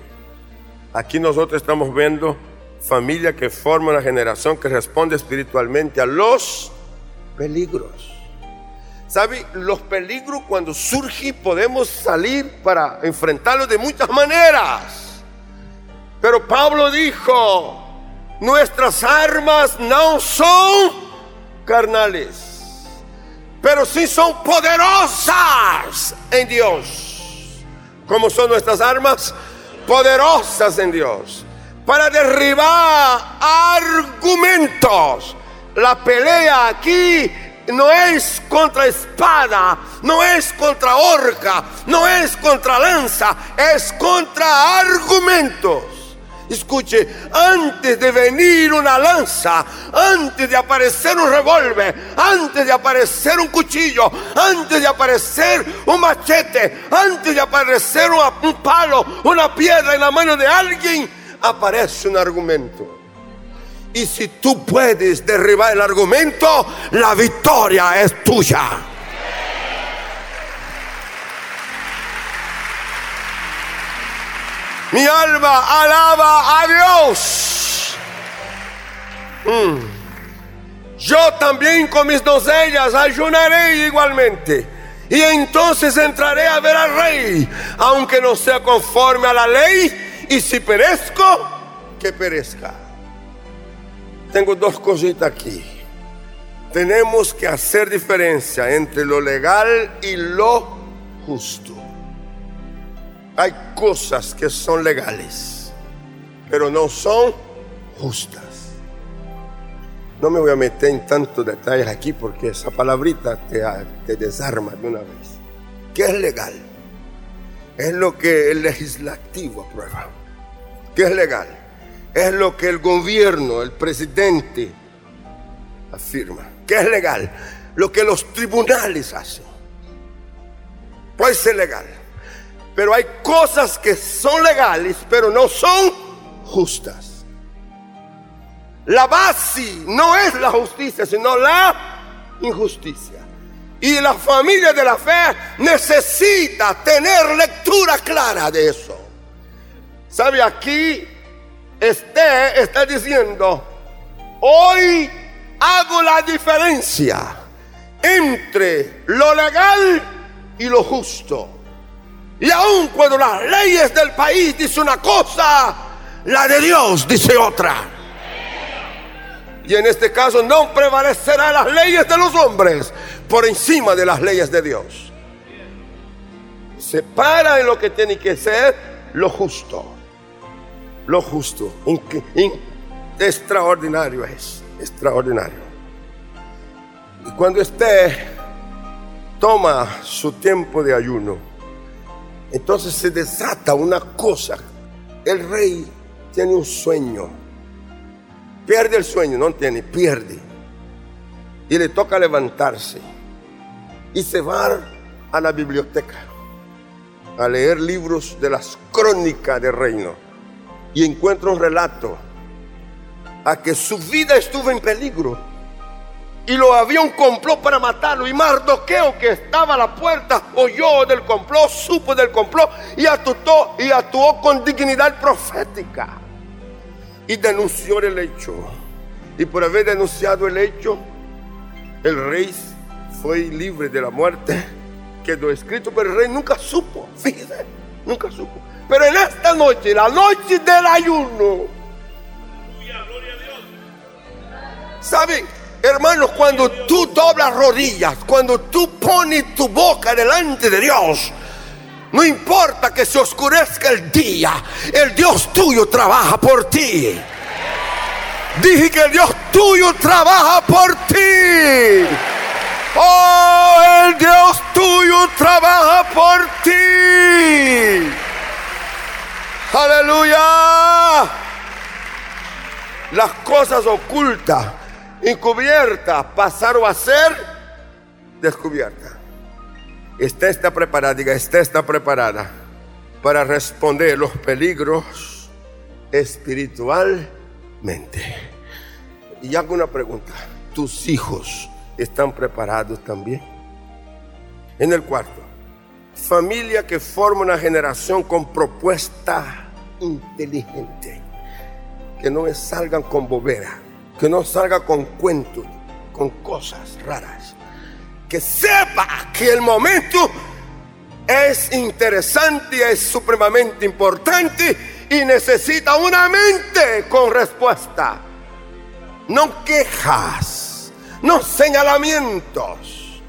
Aquí 0.93 1.19
nosotros 1.19 1.63
estamos 1.63 1.95
viendo 1.95 2.37
familia 2.83 3.35
que 3.35 3.49
forma 3.49 3.93
una 3.93 4.03
generación 4.03 4.59
que 4.59 4.69
responde 4.69 5.17
espiritualmente 5.17 6.03
a 6.03 6.07
los 6.07 6.71
peligros. 7.35 8.15
¿Sabe? 9.07 9.47
Los 9.55 9.81
peligros 9.81 10.43
cuando 10.47 10.75
surgen 10.75 11.35
podemos 11.37 11.89
salir 11.89 12.61
para 12.63 13.01
enfrentarlos 13.03 13.71
de 13.71 13.79
muchas 13.79 14.11
maneras. 14.11 15.08
Pero 16.21 16.47
Pablo 16.47 16.91
dijo, 16.91 17.85
nuestras 18.41 19.05
armas 19.05 19.79
no 19.79 20.19
son 20.19 20.93
carnales, 21.65 22.87
pero 23.63 23.87
sí 23.87 24.07
son 24.09 24.43
poderosas 24.43 26.15
en 26.31 26.49
Dios. 26.49 27.65
¿Cómo 28.07 28.31
son 28.31 28.49
nuestras 28.49 28.81
armas? 28.81 29.35
Poderosas 29.87 30.79
en 30.79 30.91
Dios. 30.91 31.45
Para 31.87 32.11
derribar 32.11 33.21
argumentos. 33.41 35.37
La 35.77 36.03
pelea 36.03 36.69
aquí 36.69 37.31
no 37.69 37.91
es 37.91 38.43
contra 38.49 38.87
espada, 38.87 39.79
no 40.03 40.23
es 40.25 40.53
contra 40.55 40.97
horca, 40.97 41.63
no 41.87 42.09
es 42.09 42.37
contra 42.37 42.79
lanza, 42.79 43.37
es 43.57 43.93
contra 43.93 44.81
argumentos. 44.81 45.98
Escuche, 46.49 47.07
antes 47.31 48.01
de 48.01 48.11
venir 48.11 48.73
una 48.73 48.99
lanza, 48.99 49.65
antes 49.93 50.49
de 50.49 50.57
aparecer 50.57 51.17
un 51.17 51.31
revólver, 51.31 52.13
antes 52.17 52.65
de 52.65 52.73
aparecer 52.73 53.39
un 53.39 53.49
cuchillo, 53.49 54.11
antes 54.35 54.81
de 54.81 54.87
aparecer 54.87 55.65
un 55.87 56.01
machete, 56.01 56.87
antes 56.91 57.35
de 57.35 57.41
aparecer 57.41 58.11
un 58.11 58.55
palo, 58.63 59.05
una 59.25 59.55
piedra 59.55 59.95
en 59.95 60.01
la 60.01 60.11
mano 60.11 60.37
de 60.37 60.47
alguien, 60.47 61.11
aparece 61.43 62.09
un 62.09 62.17
argumento. 62.17 62.99
Y 63.93 64.07
si 64.07 64.29
tú 64.29 64.65
puedes 64.65 65.25
derribar 65.27 65.73
el 65.73 65.81
argumento, 65.81 66.67
la 66.93 67.15
victoria 67.15 68.01
es 68.01 68.23
tuya. 68.23 68.98
Mi 74.93 75.07
alma 75.07 75.83
alaba 75.83 76.63
a 76.63 76.67
Dios. 76.67 77.95
Mm. 79.45 79.99
Yo 80.99 81.33
también 81.35 81.87
con 81.87 82.07
mis 82.07 82.25
doncellas 82.25 82.95
ayunaré 82.95 83.87
igualmente. 83.87 84.67
Y 85.11 85.21
entonces 85.21 85.97
entraré 85.97 86.47
a 86.47 86.61
ver 86.61 86.77
al 86.77 86.95
rey, 86.97 87.49
aunque 87.79 88.21
no 88.21 88.37
sea 88.37 88.63
conforme 88.63 89.27
a 89.29 89.33
la 89.33 89.47
ley. 89.47 90.27
Y 90.29 90.41
si 90.41 90.61
perezco, 90.61 91.49
que 91.99 92.13
perezca. 92.13 92.75
Tengo 94.33 94.55
dos 94.55 94.79
cositas 94.81 95.33
aquí. 95.33 95.65
Tenemos 96.73 97.33
que 97.33 97.47
hacer 97.47 97.89
diferencia 97.89 98.75
entre 98.75 99.05
lo 99.07 99.21
legal 99.21 99.99
y 100.03 100.17
lo 100.17 100.77
justo. 101.25 101.78
Hay 103.39 103.55
cosas 103.77 104.35
que 104.35 104.51
son 104.51 104.83
legales, 104.83 105.71
pero 106.51 106.69
no 106.71 106.89
son 106.89 107.33
justas. 107.97 108.73
No 110.21 110.29
me 110.29 110.41
voy 110.41 110.51
a 110.51 110.57
meter 110.57 110.91
en 110.91 111.07
tantos 111.07 111.47
detalles 111.47 111.87
aquí 111.87 112.13
porque 112.13 112.49
esa 112.49 112.73
palabrita 112.73 113.37
te, 113.47 114.17
desarma 114.17 114.73
de 114.73 114.89
una 114.89 114.99
vez. 114.99 115.39
¿Qué 115.95 116.07
es 116.07 116.15
legal? 116.15 116.53
Es 117.77 117.93
lo 117.93 118.19
que 118.19 118.51
el 118.51 118.61
legislativo 118.61 119.69
aprueba. 119.71 120.09
¿Qué 120.97 121.05
es 121.05 121.15
legal? 121.15 121.47
Es 122.13 122.33
lo 122.33 122.57
que 122.57 122.69
el 122.69 122.79
gobierno, 122.81 123.63
el 123.63 123.71
presidente 123.71 124.73
afirma. 125.93 126.45
¿Qué 126.67 126.75
es 126.75 126.91
legal? 126.91 127.31
Lo 127.77 127.93
que 127.93 128.03
los 128.03 128.33
tribunales 128.33 129.15
hacen. 129.15 129.45
Puede 131.17 131.37
ser 131.37 131.55
legal. 131.55 131.98
Pero 132.79 132.95
hay 132.95 133.05
cosas 133.25 133.77
que 133.77 133.97
son 133.97 134.41
legales, 134.41 134.99
pero 135.11 135.33
no 135.33 135.49
son 135.49 135.93
justas. 136.45 137.25
La 138.87 139.09
base 139.09 139.83
no 139.85 140.15
es 140.15 140.33
la 140.35 140.53
justicia, 140.53 141.05
sino 141.05 141.37
la 141.37 141.75
injusticia. 142.41 143.19
Y 143.81 144.01
la 144.01 144.15
familia 144.15 144.73
de 144.73 144.85
la 144.85 144.97
fe 144.97 145.37
necesita 145.59 146.73
tener 146.85 147.35
lectura 147.35 147.99
clara 147.99 148.49
de 148.49 148.69
eso. 148.69 148.97
¿Sabe? 150.09 150.41
Aquí 150.41 151.05
este 151.81 152.63
está 152.63 152.87
diciendo, 152.87 153.61
hoy 154.41 155.11
hago 155.59 156.01
la 156.01 156.23
diferencia 156.23 157.39
entre 158.01 159.03
lo 159.07 159.35
legal 159.35 160.01
y 160.61 160.67
lo 160.67 160.85
justo. 160.85 161.58
Y 162.41 162.51
aun 162.51 162.89
cuando 162.89 163.19
las 163.19 163.43
leyes 163.43 163.93
del 163.95 164.13
país 164.13 164.57
dicen 164.57 164.85
una 164.85 164.99
cosa, 164.99 165.75
la 166.25 166.47
de 166.47 166.61
Dios 166.61 167.07
dice 167.09 167.37
otra. 167.37 167.77
Y 169.65 169.75
en 169.75 169.87
este 169.87 170.13
caso 170.13 170.43
no 170.43 170.73
prevalecerán 170.73 171.53
las 171.53 171.73
leyes 171.73 172.09
de 172.09 172.17
los 172.17 172.35
hombres 172.35 172.93
por 173.29 173.45
encima 173.47 173.95
de 173.95 174.07
las 174.07 174.21
leyes 174.21 174.51
de 174.51 174.63
Dios. 174.63 175.13
Separa 176.79 177.61
en 177.61 177.67
lo 177.67 177.79
que 177.79 177.91
tiene 177.91 178.19
que 178.19 178.37
ser 178.37 178.75
lo 179.15 179.29
justo. 179.29 179.85
Lo 181.07 181.21
justo. 181.21 181.73
extraordinario 183.19 184.25
es. 184.25 184.63
Extraordinario. 184.81 185.59
Y 187.27 187.33
cuando 187.33 187.61
usted 187.61 188.17
toma 189.41 189.99
su 190.03 190.33
tiempo 190.33 190.83
de 190.83 190.95
ayuno, 190.95 191.48
entonces 192.53 192.95
se 192.95 193.11
desata 193.11 193.75
una 193.75 194.01
cosa. 194.01 194.57
El 195.25 195.49
rey 195.49 195.87
tiene 196.33 196.55
un 196.55 196.65
sueño. 196.65 197.29
pierde 198.67 198.97
el 198.97 199.05
sueño, 199.05 199.39
no 199.39 199.55
tiene, 199.55 199.83
pierde. 199.83 200.39
Y 201.69 201.79
le 201.79 201.89
toca 201.91 202.19
levantarse 202.19 203.01
y 204.15 204.23
se 204.23 204.41
va 204.41 204.81
a 205.31 205.41
la 205.41 205.53
biblioteca 205.53 206.17
a 207.39 207.49
leer 207.49 207.79
libros 207.79 208.37
de 208.41 208.51
las 208.51 208.79
crónicas 208.91 209.61
del 209.61 209.73
reino 209.73 210.15
y 210.95 211.05
encuentra 211.05 211.51
un 211.51 211.61
relato 211.61 212.17
a 213.45 213.57
que 213.57 213.75
su 213.75 213.99
vida 213.99 214.37
estuvo 214.37 214.71
en 214.71 214.81
peligro 214.81 215.39
y 216.49 216.57
lo 216.57 216.73
había 216.73 217.03
un 217.03 217.11
complot 217.11 217.61
para 217.61 217.79
matarlo. 217.79 218.27
Y 218.27 218.33
Mardoqueo, 218.33 219.19
que 219.19 219.29
estaba 219.33 219.75
a 219.75 219.77
la 219.77 219.95
puerta, 219.95 220.45
oyó 220.55 221.05
del 221.05 221.23
complot, 221.23 221.69
supo 221.69 222.15
del 222.15 222.31
complot 222.31 222.71
y 222.97 223.05
actuó, 223.05 223.77
y 223.79 223.91
actuó 223.91 224.41
con 224.41 224.65
dignidad 224.65 225.21
profética. 225.21 226.09
Y 227.27 227.37
denunció 227.37 227.99
el 227.99 228.19
hecho. 228.19 228.55
Y 229.37 229.45
por 229.45 229.63
haber 229.63 229.85
denunciado 229.85 230.49
el 230.49 230.57
hecho, 230.57 230.99
el 232.03 232.31
rey 232.31 232.55
fue 233.21 233.41
libre 233.41 233.91
de 233.91 234.01
la 234.01 234.09
muerte. 234.09 234.65
Quedó 235.23 235.51
escrito, 235.51 235.91
pero 235.91 236.13
el 236.13 236.17
rey 236.17 236.29
nunca 236.29 236.57
supo. 236.59 237.11
Fíjese, 237.19 237.67
nunca 238.07 238.31
supo. 238.31 238.59
Pero 238.89 239.05
en 239.05 239.17
esta 239.17 239.55
noche, 239.55 239.93
la 239.93 240.09
noche 240.09 240.61
del 240.61 240.87
ayuno, 240.87 241.67
¿saben? 245.03 245.58
Hermanos, 245.83 246.33
cuando 246.33 246.71
tú 246.71 247.07
doblas 247.07 247.55
rodillas, 247.55 248.17
cuando 248.27 248.59
tú 248.61 248.99
pones 248.99 249.55
tu 249.55 249.69
boca 249.69 250.15
delante 250.15 250.69
de 250.69 250.81
Dios, 250.81 251.33
no 252.11 252.25
importa 252.25 252.93
que 252.93 253.07
se 253.07 253.19
oscurezca 253.19 253.91
el 253.91 254.11
día, 254.11 254.53
el 254.93 255.15
Dios 255.15 255.53
tuyo 255.53 255.87
trabaja 255.87 256.37
por 256.37 256.65
ti. 256.65 257.21
Dije 258.61 258.91
que 258.91 259.01
el 259.03 259.13
Dios 259.13 259.31
tuyo 259.53 259.95
trabaja 259.95 260.63
por 260.63 260.95
ti. 261.07 262.07
Oh, 262.97 263.83
el 264.07 264.19
Dios 264.19 264.61
tuyo 264.75 265.29
trabaja 265.37 266.09
por 266.13 266.45
ti. 266.65 268.11
Aleluya. 269.73 271.31
Las 273.13 273.31
cosas 273.45 273.87
ocultas 273.87 274.67
encubierta 275.23 276.35
pasaron 276.35 276.85
a 276.85 276.93
ser 276.95 277.37
descubierta. 278.41 279.19
Está 280.19 280.49
está 280.49 280.73
preparada, 280.73 281.15
diga, 281.15 281.33
está 281.33 281.85
preparada 281.85 282.51
para 283.23 283.45
responder 283.45 284.19
los 284.19 284.31
peligros 284.39 285.51
espiritualmente. 286.11 287.29
Y 289.43 289.55
hago 289.55 289.75
una 289.75 289.87
pregunta, 289.87 290.33
¿tus 290.75 291.07
hijos 291.09 291.71
están 291.97 292.33
preparados 292.33 293.05
también? 293.05 293.41
En 294.79 294.93
el 294.93 295.03
cuarto, 295.03 295.41
familia 296.15 296.87
que 296.87 296.99
forma 296.99 297.43
una 297.43 297.59
generación 297.59 298.25
con 298.25 298.53
propuesta 298.53 299.69
inteligente, 300.01 301.21
que 302.21 302.31
no 302.31 302.53
salgan 302.55 303.03
con 303.03 303.29
bobera 303.29 303.79
que 304.19 304.29
no 304.29 304.45
salga 304.45 304.81
con 304.81 305.05
cuentos, 305.05 305.65
con 306.13 306.31
cosas 306.43 306.99
raras. 307.05 307.55
Que 308.29 308.41
sepa 308.41 309.07
que 309.33 309.51
el 309.51 309.61
momento 309.61 310.31
es 311.27 311.73
interesante 311.73 312.91
es 312.91 313.01
supremamente 313.01 313.85
importante 313.85 315.07
y 315.11 315.25
necesita 315.25 315.97
una 315.97 316.29
mente 316.29 317.07
con 317.09 317.31
respuesta. 317.33 318.19
No 319.29 319.65
quejas, 319.65 320.91
no 321.23 321.43
señalamientos. 321.43 323.21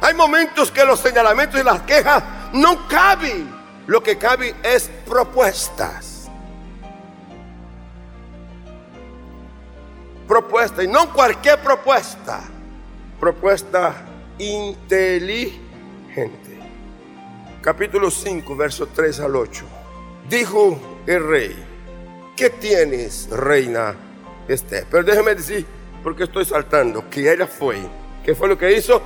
Hay 0.00 0.14
momentos 0.14 0.70
que 0.70 0.84
los 0.84 1.00
señalamientos 1.00 1.60
y 1.60 1.64
las 1.64 1.82
quejas 1.82 2.22
no 2.52 2.86
caben. 2.88 3.52
Lo 3.86 4.02
que 4.02 4.16
cabe 4.18 4.54
es 4.62 4.88
propuestas. 5.06 6.07
Propuesta, 10.28 10.84
y 10.84 10.86
no 10.86 11.12
cualquier 11.12 11.58
propuesta, 11.60 12.42
propuesta 13.18 13.94
inteligente. 14.38 15.58
Capítulo 17.62 18.10
5, 18.10 18.54
verso 18.54 18.86
3 18.94 19.20
al 19.20 19.34
8. 19.34 19.64
Dijo 20.28 20.78
el 21.06 21.26
rey, 21.26 21.56
¿qué 22.36 22.50
tienes, 22.50 23.30
reina 23.30 23.96
Este? 24.46 24.84
Pero 24.90 25.02
déjeme 25.02 25.34
decir, 25.34 25.66
porque 26.04 26.24
estoy 26.24 26.44
saltando, 26.44 27.08
que 27.08 27.32
ella 27.32 27.46
fue. 27.46 27.78
¿Qué 28.24 28.34
fue 28.34 28.48
lo 28.48 28.58
que 28.58 28.76
hizo? 28.76 29.00